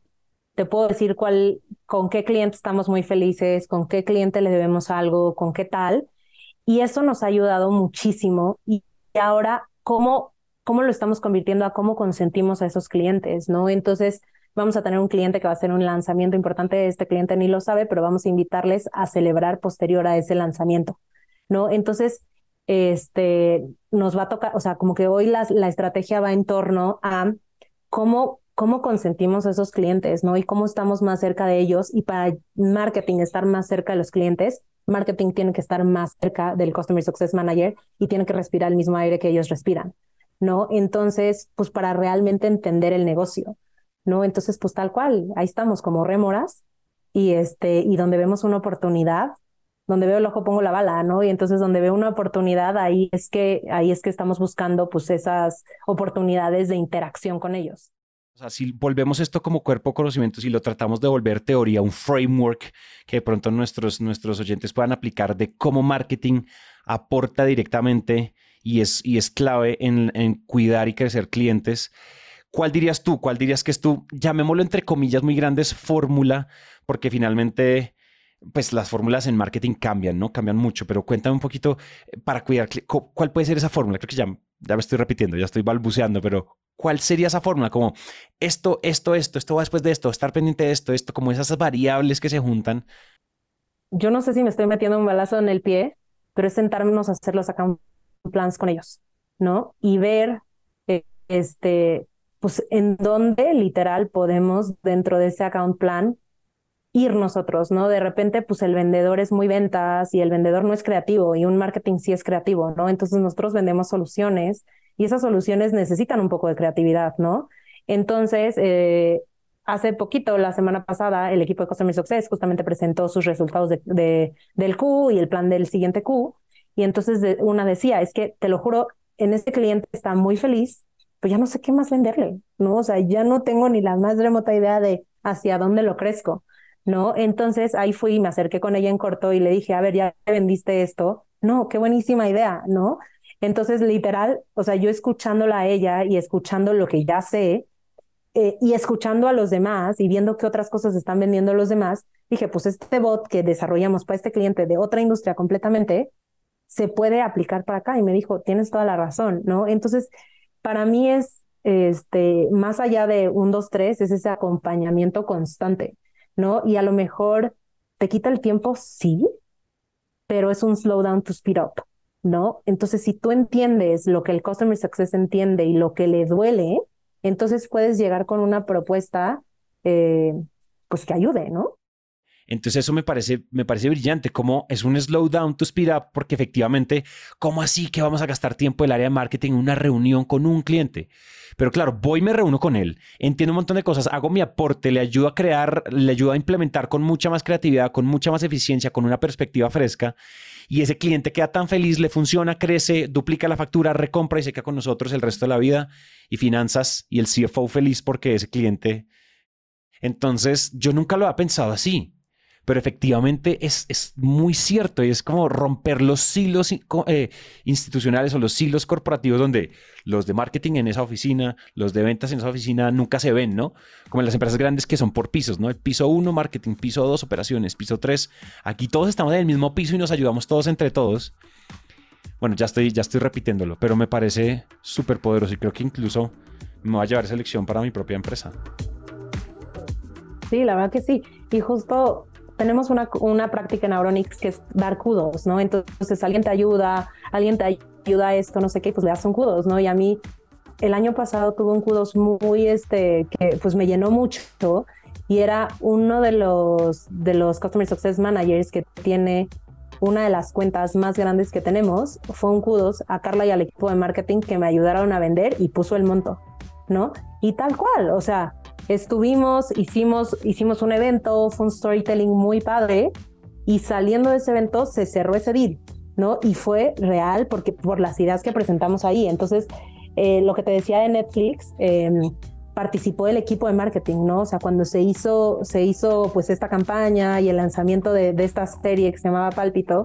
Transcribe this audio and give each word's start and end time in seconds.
te 0.54 0.66
puedo 0.66 0.86
decir 0.86 1.16
cuál, 1.16 1.62
con 1.86 2.10
qué 2.10 2.24
cliente 2.24 2.56
estamos 2.56 2.90
muy 2.90 3.02
felices, 3.02 3.66
con 3.66 3.88
qué 3.88 4.04
cliente 4.04 4.42
le 4.42 4.50
debemos 4.50 4.90
algo, 4.90 5.34
con 5.34 5.54
qué 5.54 5.64
tal. 5.64 6.08
Y 6.66 6.80
eso 6.80 7.00
nos 7.00 7.22
ha 7.22 7.26
ayudado 7.28 7.70
muchísimo. 7.70 8.58
Y 8.66 8.84
ahora, 9.14 9.62
¿cómo 9.82 10.34
cómo 10.70 10.82
lo 10.82 10.90
estamos 10.92 11.20
convirtiendo 11.20 11.64
a 11.64 11.72
cómo 11.72 11.96
consentimos 11.96 12.62
a 12.62 12.66
esos 12.66 12.88
clientes, 12.88 13.48
¿no? 13.48 13.68
Entonces, 13.68 14.20
vamos 14.54 14.76
a 14.76 14.84
tener 14.84 15.00
un 15.00 15.08
cliente 15.08 15.40
que 15.40 15.48
va 15.48 15.50
a 15.50 15.54
hacer 15.54 15.72
un 15.72 15.84
lanzamiento 15.84 16.36
importante, 16.36 16.86
este 16.86 17.08
cliente 17.08 17.36
ni 17.36 17.48
lo 17.48 17.60
sabe, 17.60 17.86
pero 17.86 18.02
vamos 18.02 18.24
a 18.24 18.28
invitarles 18.28 18.88
a 18.92 19.08
celebrar 19.08 19.58
posterior 19.58 20.06
a 20.06 20.16
ese 20.16 20.36
lanzamiento, 20.36 21.00
¿no? 21.48 21.70
Entonces, 21.72 22.24
este, 22.68 23.66
nos 23.90 24.16
va 24.16 24.22
a 24.22 24.28
tocar, 24.28 24.54
o 24.54 24.60
sea, 24.60 24.76
como 24.76 24.94
que 24.94 25.08
hoy 25.08 25.26
la, 25.26 25.44
la 25.50 25.66
estrategia 25.66 26.20
va 26.20 26.32
en 26.32 26.44
torno 26.44 27.00
a 27.02 27.34
cómo, 27.88 28.38
cómo 28.54 28.80
consentimos 28.80 29.46
a 29.46 29.50
esos 29.50 29.72
clientes, 29.72 30.22
¿no? 30.22 30.36
Y 30.36 30.44
cómo 30.44 30.66
estamos 30.66 31.02
más 31.02 31.18
cerca 31.18 31.46
de 31.46 31.58
ellos 31.58 31.92
y 31.92 32.02
para 32.02 32.32
marketing 32.54 33.18
estar 33.18 33.44
más 33.44 33.66
cerca 33.66 33.94
de 33.94 33.98
los 33.98 34.12
clientes, 34.12 34.62
marketing 34.86 35.32
tiene 35.32 35.52
que 35.52 35.62
estar 35.62 35.82
más 35.82 36.16
cerca 36.20 36.54
del 36.54 36.72
Customer 36.72 37.02
Success 37.02 37.34
Manager 37.34 37.74
y 37.98 38.06
tiene 38.06 38.24
que 38.24 38.34
respirar 38.34 38.70
el 38.70 38.76
mismo 38.76 38.96
aire 38.96 39.18
que 39.18 39.30
ellos 39.30 39.48
respiran. 39.48 39.94
¿No? 40.40 40.66
Entonces, 40.70 41.50
pues 41.54 41.70
para 41.70 41.92
realmente 41.92 42.46
entender 42.46 42.92
el 42.92 43.04
negocio, 43.04 43.56
¿no? 44.04 44.24
Entonces, 44.24 44.58
pues 44.58 44.74
tal 44.74 44.90
cual, 44.90 45.28
ahí 45.36 45.44
estamos 45.44 45.82
como 45.82 46.04
rémoras 46.04 46.64
y 47.12 47.32
este, 47.32 47.80
y 47.80 47.96
donde 47.96 48.16
vemos 48.16 48.42
una 48.42 48.56
oportunidad, 48.56 49.28
donde 49.86 50.06
veo 50.06 50.18
el 50.18 50.26
ojo 50.26 50.42
pongo 50.42 50.62
la 50.62 50.70
bala, 50.70 51.02
¿no? 51.02 51.22
Y 51.22 51.28
entonces 51.28 51.60
donde 51.60 51.80
veo 51.80 51.94
una 51.94 52.08
oportunidad, 52.08 52.78
ahí 52.78 53.08
es 53.12 53.28
que, 53.28 53.62
ahí 53.70 53.90
es 53.90 54.02
que 54.02 54.10
estamos 54.10 54.38
buscando 54.38 54.88
pues 54.88 55.10
esas 55.10 55.64
oportunidades 55.86 56.68
de 56.68 56.76
interacción 56.76 57.38
con 57.38 57.54
ellos. 57.54 57.92
O 58.34 58.38
sea, 58.38 58.48
si 58.48 58.72
volvemos 58.72 59.20
esto 59.20 59.42
como 59.42 59.62
cuerpo 59.62 59.92
conocimiento, 59.92 60.40
si 60.40 60.48
lo 60.48 60.60
tratamos 60.60 61.00
de 61.00 61.08
volver 61.08 61.40
teoría, 61.40 61.82
un 61.82 61.90
framework 61.90 62.72
que 63.06 63.16
de 63.16 63.22
pronto 63.22 63.50
nuestros, 63.50 64.00
nuestros 64.00 64.40
oyentes 64.40 64.72
puedan 64.72 64.92
aplicar 64.92 65.36
de 65.36 65.54
cómo 65.56 65.82
marketing 65.82 66.42
aporta 66.86 67.44
directamente 67.44 68.34
y 68.62 68.80
es, 68.80 69.00
y 69.04 69.18
es 69.18 69.30
clave 69.30 69.76
en, 69.80 70.34
cuidar 70.46 70.88
y 70.88 70.94
crecer 70.94 71.28
clientes. 71.28 71.92
¿Cuál 72.50 72.72
dirías 72.72 73.02
tú? 73.02 73.20
¿Cuál 73.20 73.38
dirías 73.38 73.64
que 73.64 73.70
es 73.70 73.80
tu, 73.80 74.06
llamémoslo 74.12 74.62
entre 74.62 74.82
comillas 74.82 75.22
muy 75.22 75.34
grandes, 75.34 75.74
fórmula? 75.74 76.48
Porque 76.84 77.10
finalmente, 77.10 77.94
pues 78.52 78.72
las 78.72 78.90
fórmulas 78.90 79.26
en 79.26 79.36
marketing 79.36 79.74
cambian, 79.74 80.18
¿no? 80.18 80.32
Cambian 80.32 80.56
mucho, 80.56 80.86
pero 80.86 81.04
cuéntame 81.04 81.34
un 81.34 81.40
poquito 81.40 81.78
eh, 82.06 82.18
para 82.18 82.42
cuidar, 82.44 82.68
¿cuál 82.86 83.32
puede 83.32 83.46
ser 83.46 83.56
esa 83.56 83.68
fórmula? 83.68 83.98
Creo 83.98 84.08
que 84.08 84.16
ya, 84.16 84.26
ya 84.60 84.76
me 84.76 84.80
estoy 84.80 84.98
repitiendo, 84.98 85.36
ya 85.36 85.44
estoy 85.44 85.62
balbuceando, 85.62 86.20
pero 86.20 86.58
¿cuál 86.76 86.98
sería 86.98 87.28
esa 87.28 87.40
fórmula? 87.40 87.70
Como 87.70 87.94
esto, 88.40 88.80
esto, 88.82 89.14
esto, 89.14 89.38
esto 89.38 89.54
va 89.54 89.62
después 89.62 89.82
de 89.82 89.92
esto, 89.92 90.10
estar 90.10 90.32
pendiente 90.32 90.64
de 90.64 90.72
esto, 90.72 90.92
esto, 90.92 91.12
como 91.12 91.30
esas 91.30 91.56
variables 91.56 92.20
que 92.20 92.28
se 92.28 92.40
juntan. 92.40 92.84
Yo 93.92 94.10
no 94.10 94.22
sé 94.22 94.34
si 94.34 94.42
me 94.42 94.50
estoy 94.50 94.66
metiendo 94.66 94.98
un 94.98 95.06
balazo 95.06 95.38
en 95.38 95.48
el 95.48 95.62
pie, 95.62 95.96
pero 96.34 96.48
es 96.48 96.54
sentarnos 96.54 97.08
a 97.08 97.12
hacerlos 97.12 97.48
acá 97.48 97.64
plans 98.32 98.58
con 98.58 98.68
ellos, 98.68 99.00
¿no? 99.38 99.74
Y 99.80 99.98
ver, 99.98 100.40
eh, 100.86 101.04
este, 101.28 102.08
pues 102.38 102.66
en 102.70 102.96
dónde 102.96 103.54
literal 103.54 104.08
podemos 104.08 104.80
dentro 104.82 105.18
de 105.18 105.28
ese 105.28 105.44
account 105.44 105.78
plan 105.78 106.16
ir 106.92 107.14
nosotros, 107.14 107.70
¿no? 107.70 107.88
De 107.88 108.00
repente, 108.00 108.42
pues 108.42 108.62
el 108.62 108.74
vendedor 108.74 109.20
es 109.20 109.32
muy 109.32 109.46
ventas 109.48 110.12
y 110.14 110.20
el 110.20 110.30
vendedor 110.30 110.64
no 110.64 110.72
es 110.72 110.82
creativo 110.82 111.36
y 111.36 111.44
un 111.44 111.56
marketing 111.56 111.98
sí 111.98 112.12
es 112.12 112.24
creativo, 112.24 112.72
¿no? 112.76 112.88
Entonces 112.88 113.20
nosotros 113.20 113.52
vendemos 113.52 113.88
soluciones 113.88 114.64
y 114.96 115.04
esas 115.04 115.22
soluciones 115.22 115.72
necesitan 115.72 116.20
un 116.20 116.28
poco 116.28 116.48
de 116.48 116.56
creatividad, 116.56 117.14
¿no? 117.18 117.48
Entonces, 117.86 118.56
eh, 118.58 119.22
hace 119.64 119.92
poquito, 119.92 120.36
la 120.38 120.52
semana 120.52 120.84
pasada, 120.84 121.32
el 121.32 121.42
equipo 121.42 121.62
de 121.62 121.68
Customer 121.68 121.94
Success 121.94 122.28
justamente 122.28 122.64
presentó 122.64 123.08
sus 123.08 123.24
resultados 123.24 123.70
de, 123.70 124.34
del 124.54 124.76
Q 124.76 125.10
y 125.12 125.18
el 125.18 125.28
plan 125.28 125.48
del 125.48 125.66
siguiente 125.66 126.02
Q. 126.02 126.34
Y 126.80 126.82
entonces 126.82 127.36
una 127.40 127.66
decía, 127.66 128.00
es 128.00 128.14
que 128.14 128.34
te 128.38 128.48
lo 128.48 128.56
juro, 128.56 128.88
en 129.18 129.34
este 129.34 129.52
cliente 129.52 129.86
está 129.92 130.14
muy 130.14 130.38
feliz, 130.38 130.86
pues 131.20 131.30
ya 131.30 131.36
no 131.36 131.46
sé 131.46 131.60
qué 131.60 131.72
más 131.72 131.90
venderle, 131.90 132.40
¿no? 132.56 132.76
O 132.76 132.82
sea, 132.82 132.98
ya 132.98 133.22
no 133.22 133.42
tengo 133.42 133.68
ni 133.68 133.82
la 133.82 133.96
más 133.96 134.16
remota 134.16 134.54
idea 134.54 134.80
de 134.80 135.04
hacia 135.22 135.58
dónde 135.58 135.82
lo 135.82 135.98
crezco, 135.98 136.42
¿no? 136.86 137.14
Entonces 137.14 137.74
ahí 137.74 137.92
fui 137.92 138.14
y 138.14 138.20
me 138.20 138.28
acerqué 138.28 138.60
con 138.60 138.76
ella 138.76 138.88
en 138.88 138.96
corto 138.96 139.34
y 139.34 139.40
le 139.40 139.50
dije, 139.50 139.74
a 139.74 139.82
ver, 139.82 139.92
ya 139.92 140.14
vendiste 140.24 140.80
esto. 140.80 141.26
No, 141.42 141.68
qué 141.68 141.76
buenísima 141.76 142.30
idea, 142.30 142.62
¿no? 142.66 142.98
Entonces, 143.42 143.82
literal, 143.82 144.40
o 144.54 144.64
sea, 144.64 144.76
yo 144.76 144.88
escuchándola 144.88 145.60
a 145.60 145.66
ella 145.66 146.04
y 146.06 146.16
escuchando 146.16 146.72
lo 146.72 146.86
que 146.86 147.04
ya 147.04 147.20
sé 147.20 147.66
eh, 148.32 148.56
y 148.62 148.72
escuchando 148.72 149.28
a 149.28 149.34
los 149.34 149.50
demás 149.50 150.00
y 150.00 150.08
viendo 150.08 150.38
qué 150.38 150.46
otras 150.46 150.70
cosas 150.70 150.94
están 150.94 151.20
vendiendo 151.20 151.52
los 151.52 151.68
demás, 151.68 152.06
dije, 152.30 152.48
pues 152.48 152.64
este 152.64 153.00
bot 153.00 153.28
que 153.28 153.42
desarrollamos 153.42 154.06
para 154.06 154.16
este 154.16 154.32
cliente 154.32 154.64
de 154.64 154.78
otra 154.78 155.02
industria 155.02 155.34
completamente, 155.34 156.10
se 156.70 156.86
puede 156.86 157.20
aplicar 157.20 157.64
para 157.64 157.78
acá. 157.78 157.98
Y 157.98 158.02
me 158.02 158.12
dijo, 158.12 158.40
tienes 158.40 158.70
toda 158.70 158.84
la 158.84 158.96
razón, 158.96 159.42
¿no? 159.44 159.66
Entonces, 159.66 160.08
para 160.62 160.86
mí 160.86 161.10
es, 161.10 161.42
este, 161.64 162.48
más 162.52 162.78
allá 162.78 163.08
de 163.08 163.28
un, 163.28 163.50
dos, 163.50 163.70
tres, 163.70 164.00
es 164.00 164.12
ese 164.12 164.28
acompañamiento 164.28 165.26
constante, 165.26 165.96
¿no? 166.36 166.62
Y 166.64 166.76
a 166.76 166.82
lo 166.82 166.92
mejor 166.92 167.56
te 167.98 168.08
quita 168.08 168.28
el 168.30 168.40
tiempo, 168.40 168.76
sí, 168.76 169.28
pero 170.28 170.52
es 170.52 170.62
un 170.62 170.76
slow 170.76 171.02
down 171.02 171.22
to 171.22 171.32
speed 171.32 171.60
up, 171.60 171.82
¿no? 172.22 172.62
Entonces, 172.66 173.02
si 173.02 173.14
tú 173.14 173.32
entiendes 173.32 174.06
lo 174.06 174.22
que 174.22 174.30
el 174.30 174.40
Customer 174.40 174.76
Success 174.76 175.12
entiende 175.12 175.64
y 175.64 175.72
lo 175.74 175.92
que 175.92 176.06
le 176.06 176.24
duele, 176.24 176.80
entonces 177.24 177.68
puedes 177.68 177.98
llegar 177.98 178.26
con 178.26 178.38
una 178.38 178.64
propuesta, 178.64 179.42
eh, 179.82 180.34
pues 180.86 181.04
que 181.04 181.14
ayude, 181.14 181.50
¿no? 181.50 181.79
Entonces 182.50 182.84
eso 182.84 182.92
me 182.92 183.04
parece, 183.04 183.44
me 183.52 183.64
parece 183.64 183.88
brillante, 183.88 184.30
como 184.30 184.66
es 184.68 184.82
un 184.82 185.00
slow 185.00 185.28
down 185.28 185.56
to 185.56 185.64
speed 185.64 185.94
up, 185.94 186.06
porque 186.12 186.34
efectivamente, 186.34 187.04
¿cómo 187.38 187.62
así 187.62 187.86
que 187.86 188.02
vamos 188.02 188.22
a 188.22 188.26
gastar 188.26 188.56
tiempo 188.56 188.84
el 188.84 188.90
área 188.90 189.04
de 189.04 189.10
marketing 189.10 189.52
en 189.52 189.58
una 189.58 189.76
reunión 189.76 190.24
con 190.24 190.44
un 190.44 190.62
cliente? 190.62 191.08
Pero 191.56 191.70
claro, 191.70 191.96
voy 192.02 192.18
y 192.18 192.22
me 192.22 192.32
reúno 192.32 192.58
con 192.58 192.74
él, 192.74 192.98
entiendo 193.20 193.52
un 193.52 193.56
montón 193.56 193.76
de 193.76 193.84
cosas, 193.84 194.08
hago 194.08 194.30
mi 194.30 194.40
aporte, 194.40 194.90
le 194.90 194.98
ayudo 194.98 195.28
a 195.28 195.34
crear, 195.36 195.84
le 195.92 196.10
ayudo 196.10 196.32
a 196.32 196.36
implementar 196.36 196.88
con 196.88 197.02
mucha 197.02 197.30
más 197.30 197.44
creatividad, 197.44 197.92
con 197.92 198.04
mucha 198.04 198.32
más 198.32 198.42
eficiencia, 198.42 198.90
con 198.90 199.04
una 199.04 199.20
perspectiva 199.20 199.70
fresca. 199.70 200.16
Y 200.68 200.82
ese 200.82 200.98
cliente 200.98 201.30
queda 201.30 201.52
tan 201.52 201.68
feliz, 201.68 202.00
le 202.00 202.08
funciona, 202.08 202.58
crece, 202.58 203.06
duplica 203.06 203.46
la 203.46 203.56
factura, 203.56 203.92
recompra 203.92 204.40
y 204.40 204.42
se 204.42 204.52
queda 204.52 204.62
con 204.62 204.74
nosotros 204.74 205.12
el 205.12 205.20
resto 205.20 205.44
de 205.46 205.50
la 205.50 205.58
vida. 205.58 205.88
Y 206.28 206.36
finanzas 206.36 207.06
y 207.08 207.18
el 207.20 207.26
CFO 207.26 207.68
feliz 207.68 208.02
porque 208.02 208.34
ese 208.34 208.48
cliente. 208.48 209.06
Entonces, 210.00 210.72
yo 210.74 210.92
nunca 210.92 211.16
lo 211.16 211.26
había 211.26 211.36
pensado 211.36 211.72
así 211.72 212.14
pero 212.64 212.78
efectivamente 212.78 213.64
es, 213.64 213.86
es 213.88 214.12
muy 214.16 214.54
cierto 214.54 215.02
y 215.02 215.10
es 215.10 215.22
como 215.22 215.48
romper 215.48 216.02
los 216.02 216.20
silos 216.20 216.72
eh, 216.72 217.30
institucionales 217.64 218.34
o 218.34 218.38
los 218.38 218.52
silos 218.52 218.86
corporativos 218.86 219.40
donde 219.40 219.72
los 220.04 220.26
de 220.26 220.34
marketing 220.34 220.74
en 220.74 220.88
esa 220.88 221.02
oficina, 221.02 221.56
los 221.74 221.92
de 221.92 222.02
ventas 222.02 222.32
en 222.32 222.38
esa 222.38 222.48
oficina 222.48 222.90
nunca 222.90 223.18
se 223.18 223.32
ven, 223.32 223.56
¿no? 223.56 223.74
Como 224.08 224.20
en 224.20 224.26
las 224.26 224.34
empresas 224.34 224.58
grandes 224.58 224.86
que 224.86 224.96
son 224.96 225.12
por 225.12 225.30
pisos, 225.30 225.58
¿no? 225.58 225.68
El 225.68 225.76
piso 225.76 226.08
1, 226.08 226.32
marketing, 226.32 226.74
piso 226.74 227.06
2, 227.06 227.22
operaciones, 227.22 227.76
piso 227.76 227.98
3. 227.98 228.30
Aquí 228.64 228.88
todos 228.88 229.08
estamos 229.08 229.32
en 229.32 229.40
el 229.40 229.46
mismo 229.46 229.74
piso 229.74 229.94
y 229.94 229.98
nos 229.98 230.10
ayudamos 230.10 230.46
todos 230.46 230.66
entre 230.66 230.90
todos. 230.90 231.34
Bueno, 232.40 232.56
ya 232.56 232.66
estoy, 232.66 232.90
ya 232.92 233.02
estoy 233.02 233.20
repitiéndolo, 233.20 233.76
pero 233.78 233.96
me 233.96 234.06
parece 234.06 234.64
súper 234.80 235.18
poderoso 235.18 235.54
y 235.54 235.56
creo 235.56 235.72
que 235.72 235.82
incluso 235.82 236.30
me 236.82 236.96
va 236.96 237.02
a 237.02 237.06
llevar 237.06 237.24
esa 237.24 237.36
lección 237.36 237.66
para 237.66 237.82
mi 237.82 237.90
propia 237.90 238.16
empresa. 238.16 238.52
Sí, 240.48 240.64
la 240.64 240.74
verdad 240.74 240.90
que 240.90 241.02
sí. 241.02 241.22
Y 241.50 241.60
justo 241.60 242.26
tenemos 242.60 242.90
una, 242.90 243.08
una 243.20 243.50
práctica 243.50 243.86
en 243.86 243.94
Auronix 243.94 244.36
que 244.36 244.48
es 244.48 244.60
dar 244.74 244.98
kudos, 244.98 245.46
¿no? 245.46 245.60
Entonces 245.60 246.22
alguien 246.22 246.42
te 246.42 246.50
ayuda, 246.50 247.08
alguien 247.32 247.56
te 247.56 247.64
ayuda 248.04 248.28
a 248.28 248.34
esto, 248.34 248.60
no 248.60 248.68
sé 248.68 248.82
qué, 248.82 248.92
pues 248.92 249.02
le 249.02 249.08
das 249.08 249.24
un 249.24 249.32
kudos, 249.32 249.66
¿no? 249.66 249.80
Y 249.80 249.86
a 249.86 249.94
mí 249.94 250.18
el 250.82 250.92
año 250.92 251.14
pasado 251.14 251.54
tuve 251.54 251.72
un 251.72 251.80
kudos 251.80 252.14
muy, 252.16 252.66
este, 252.66 253.26
que 253.30 253.58
pues 253.62 253.74
me 253.74 253.86
llenó 253.86 254.10
mucho 254.10 254.84
y 255.26 255.38
era 255.38 255.68
uno 255.80 256.20
de 256.20 256.32
los, 256.32 257.06
de 257.08 257.32
los 257.32 257.60
Customer 257.60 257.86
Success 257.86 258.18
Managers 258.18 258.70
que 258.70 258.84
tiene 259.02 259.48
una 260.00 260.22
de 260.22 260.28
las 260.28 260.52
cuentas 260.52 260.94
más 260.94 261.16
grandes 261.16 261.52
que 261.52 261.62
tenemos. 261.62 262.20
Fue 262.34 262.50
un 262.50 262.60
kudos 262.60 263.02
a 263.08 263.22
Carla 263.22 263.46
y 263.46 263.52
al 263.52 263.62
equipo 263.62 263.88
de 263.88 263.96
marketing 263.96 264.40
que 264.40 264.58
me 264.58 264.66
ayudaron 264.66 265.12
a 265.14 265.18
vender 265.18 265.56
y 265.58 265.68
puso 265.68 265.96
el 265.96 266.04
monto, 266.04 266.38
¿no? 266.88 267.14
Y 267.40 267.54
tal 267.54 267.74
cual, 267.78 268.10
o 268.10 268.20
sea, 268.20 268.52
estuvimos, 268.88 269.76
hicimos, 269.76 270.36
hicimos 270.44 270.82
un 270.82 270.92
evento, 270.92 271.50
fue 271.50 271.66
un 271.66 271.72
storytelling 271.72 272.30
muy 272.30 272.60
padre 272.60 273.12
y 273.66 273.78
saliendo 273.78 274.30
de 274.30 274.36
ese 274.36 274.50
evento 274.50 274.86
se 274.86 275.06
cerró 275.06 275.34
ese 275.34 275.52
deal, 275.52 275.78
¿no? 276.16 276.38
Y 276.42 276.54
fue 276.54 276.94
real 276.96 277.46
porque 277.46 277.72
por 277.72 278.00
las 278.00 278.18
ideas 278.20 278.42
que 278.42 278.52
presentamos 278.52 279.04
ahí. 279.04 279.26
Entonces, 279.26 279.66
eh, 280.16 280.40
lo 280.42 280.54
que 280.54 280.62
te 280.62 280.70
decía 280.72 280.98
de 281.00 281.08
Netflix, 281.08 281.72
em, 281.78 282.32
participó 282.74 283.28
el 283.28 283.36
equipo 283.36 283.66
de 283.66 283.74
marketing, 283.74 284.24
¿no? 284.24 284.40
O 284.40 284.46
sea, 284.46 284.58
cuando 284.58 284.84
se 284.84 285.00
hizo, 285.00 285.60
se 285.62 285.82
hizo 285.82 286.30
pues 286.32 286.50
esta 286.50 286.68
campaña 286.68 287.40
y 287.40 287.48
el 287.48 287.56
lanzamiento 287.56 288.12
de, 288.12 288.32
de 288.32 288.44
esta 288.44 288.66
serie 288.66 289.12
que 289.12 289.18
se 289.18 289.28
llamaba 289.28 289.50
Pálpito, 289.50 290.04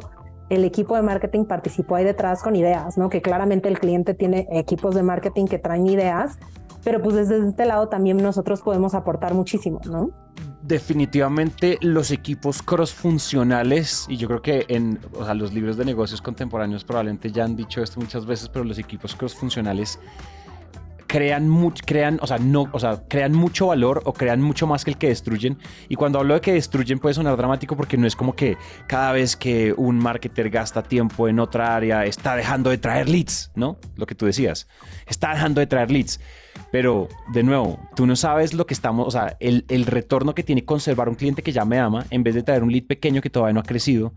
el 0.49 0.63
equipo 0.63 0.95
de 0.95 1.01
marketing 1.01 1.45
participó 1.45 1.95
ahí 1.95 2.03
detrás 2.03 2.43
con 2.43 2.55
ideas, 2.55 2.97
¿no? 2.97 3.09
Que 3.09 3.21
claramente 3.21 3.67
el 3.67 3.80
cliente 3.80 4.13
tiene 4.13 4.47
equipos 4.51 4.93
de 4.93 5.03
marketing 5.03 5.45
que 5.45 5.57
traen 5.57 5.88
ideas, 5.88 6.38
pero 6.86 7.01
pues 7.01 7.15
desde 7.15 7.45
este 7.45 7.65
lado 7.65 7.89
también 7.89 8.15
nosotros 8.17 8.61
podemos 8.61 8.95
aportar 8.95 9.33
muchísimo, 9.33 9.81
¿no? 9.86 10.11
definitivamente 10.61 11.77
los 11.81 12.09
equipos 12.09 12.63
cross-funcionales, 12.63 14.07
y 14.09 14.17
yo 14.17 14.27
creo 14.27 14.41
que 14.41 14.65
en 14.67 14.99
los 15.36 15.53
libros 15.53 15.77
de 15.77 15.86
negocios 15.86 16.21
contemporáneos 16.21 16.83
probablemente 16.83 17.31
ya 17.31 17.43
han 17.43 17.55
dicho 17.55 17.83
esto 17.83 17.99
muchas 17.99 18.25
veces, 18.25 18.49
pero 18.49 18.65
los 18.65 18.79
equipos 18.79 19.15
cross-funcionales 19.15 19.99
crean, 21.05 21.71
crean, 21.86 22.19
o 22.21 22.25
sea, 22.25 22.39
no, 22.39 22.67
o 22.71 22.79
sea, 22.79 23.03
crean 23.07 23.33
mucho 23.33 23.67
valor 23.67 24.01
o 24.05 24.13
crean 24.13 24.41
mucho 24.41 24.65
más 24.65 24.83
que 24.83 24.91
el 24.91 24.97
que 24.97 25.09
destruyen. 25.09 25.59
Y 25.88 25.95
cuando 25.95 26.19
hablo 26.19 26.33
de 26.33 26.41
que 26.41 26.53
destruyen 26.53 26.97
puede 26.97 27.13
sonar 27.13 27.38
dramático 27.38 27.77
porque 27.77 27.95
no 27.95 28.07
es 28.07 28.15
como 28.15 28.36
que 28.36 28.57
cada 28.88 29.11
vez 29.11 29.36
que 29.36 29.71
un 29.77 29.99
marketer 29.99 30.49
gasta 30.49 30.81
tiempo 30.81 31.27
en 31.27 31.39
otra 31.39 31.75
área 31.75 32.05
está 32.05 32.36
dejando 32.36 32.71
de 32.71 32.79
traer 32.79 33.07
leads, 33.07 33.51
¿no? 33.53 33.77
Lo 33.95 34.07
que 34.07 34.15
tú 34.15 34.25
decías, 34.25 34.67
está 35.05 35.29
dejando 35.29 35.61
de 35.61 35.67
traer 35.67 35.91
leads. 35.91 36.19
Pero, 36.76 37.07
de 37.32 37.41
nuevo, 37.41 37.80
tú 37.95 38.05
no 38.05 38.17
sabes 38.17 38.53
lo 38.53 38.65
que 38.65 38.73
estamos, 38.73 39.07
o 39.07 39.09
sea, 39.09 39.38
el, 39.39 39.63
el 39.69 39.86
retorno 39.86 40.36
que 40.36 40.43
tiene 40.43 40.65
conservar 40.65 41.07
un 41.07 41.15
cliente 41.15 41.41
que 41.41 41.53
ya 41.53 41.63
me 41.63 41.80
ama 41.80 42.05
en 42.09 42.21
vez 42.21 42.36
de 42.36 42.43
traer 42.43 42.63
un 42.63 42.71
lead 42.73 42.84
pequeño 42.84 43.21
que 43.21 43.30
todavía 43.30 43.53
no 43.53 43.61
ha 43.61 43.63
crecido. 43.63 44.11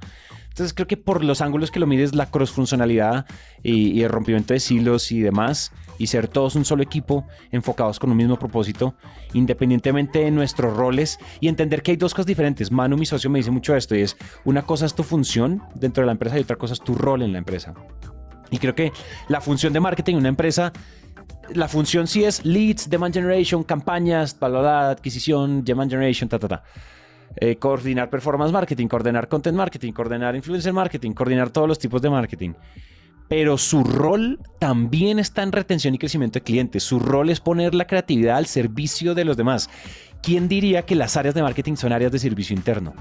Entonces 0.48 0.74
creo 0.74 0.88
que 0.88 0.96
por 0.96 1.22
los 1.22 1.40
ángulos 1.40 1.70
que 1.70 1.78
lo 1.78 1.86
mides, 1.86 2.16
la 2.16 2.26
cross-funcionalidad 2.26 3.26
y, 3.62 3.92
y, 3.92 4.02
el 4.02 4.09
rompimiento 4.09 4.54
de 4.54 4.59
silos 4.59 5.12
y 5.12 5.20
demás, 5.20 5.70
y 5.98 6.09
ser 6.09 6.26
todos 6.26 6.56
un 6.56 6.64
solo 6.64 6.82
equipo 6.82 7.24
enfocados 7.52 8.00
con 8.00 8.11
un 8.11 8.16
mismo 8.16 8.40
propósito, 8.40 8.96
independientemente 9.34 10.18
de 10.18 10.32
nuestros 10.32 10.76
roles, 10.76 11.20
y 11.38 11.46
entender 11.46 11.84
que 11.84 11.92
hay 11.92 11.96
dos 11.96 12.12
cosas 12.12 12.26
diferentes. 12.26 12.72
Manu, 12.72 12.96
mi 12.96 13.06
socio, 13.06 13.30
me 13.30 13.38
dice 13.38 13.52
mucho 13.52 13.76
esto, 13.76 13.94
y 13.94 14.00
es 14.00 14.16
una 14.44 14.62
cosa 14.62 14.84
es 14.84 14.96
tu 14.96 15.04
función 15.04 15.62
dentro 15.76 16.02
de 16.02 16.06
la 16.06 16.12
empresa 16.12 16.36
y 16.36 16.42
otra 16.42 16.56
cosa 16.56 16.74
es 16.74 16.80
tu 16.80 16.96
rol 16.96 17.22
en 17.22 17.30
la 17.30 17.38
empresa. 17.38 17.72
Y 18.50 18.59
creo 18.59 18.74
que 18.74 18.92
la 19.28 19.40
función 19.40 19.72
de 19.72 19.80
marketing 19.80 20.14
en 20.14 20.18
una 20.18 20.28
empresa 20.28 20.72
la 21.55 21.68
función 21.68 22.07
sí 22.07 22.24
es 22.24 22.44
leads, 22.44 22.88
demand 22.88 23.14
generation, 23.14 23.64
campañas, 23.64 24.38
valorada, 24.38 24.90
adquisición, 24.90 25.64
demand 25.64 25.90
generation, 25.90 26.28
ta, 26.28 26.38
ta, 26.38 26.49
ta. 26.49 26.62
Eh, 27.36 27.57
coordinar 27.57 28.11
performance 28.11 28.53
marketing, 28.53 28.88
coordinar 28.88 29.28
content 29.28 29.57
marketing, 29.57 29.92
coordinar 29.92 30.34
influencer 30.34 30.72
marketing, 30.72 31.12
coordinar 31.12 31.51
todos 31.51 31.68
los 31.68 31.78
tipos 31.78 32.03
de 32.03 32.11
marketing. 32.11 32.55
Pero 33.28 33.59
su 33.59 33.84
rol 33.84 34.40
también 34.59 35.18
está 35.18 35.42
en 35.42 35.53
retención 35.53 35.94
y 35.94 35.99
crecimiento 35.99 36.38
de 36.38 36.44
clientes. 36.44 36.82
Su 36.82 36.99
rol 36.99 37.28
es 37.28 37.40
poner 37.40 37.74
la 37.74 37.86
creatividad 37.86 38.38
al 38.38 38.46
servicio 38.46 39.14
de 39.14 39.24
los 39.24 39.36
demás. 39.36 39.68
¿Quién 40.22 40.49
diría 40.49 40.86
que 40.86 40.94
las 40.94 41.16
áreas 41.16 41.34
de 41.34 41.42
marketing 41.42 41.76
son 41.76 41.92
áreas 41.92 42.11
de 42.11 42.18
servicio 42.18 42.57
interno? 42.57 42.94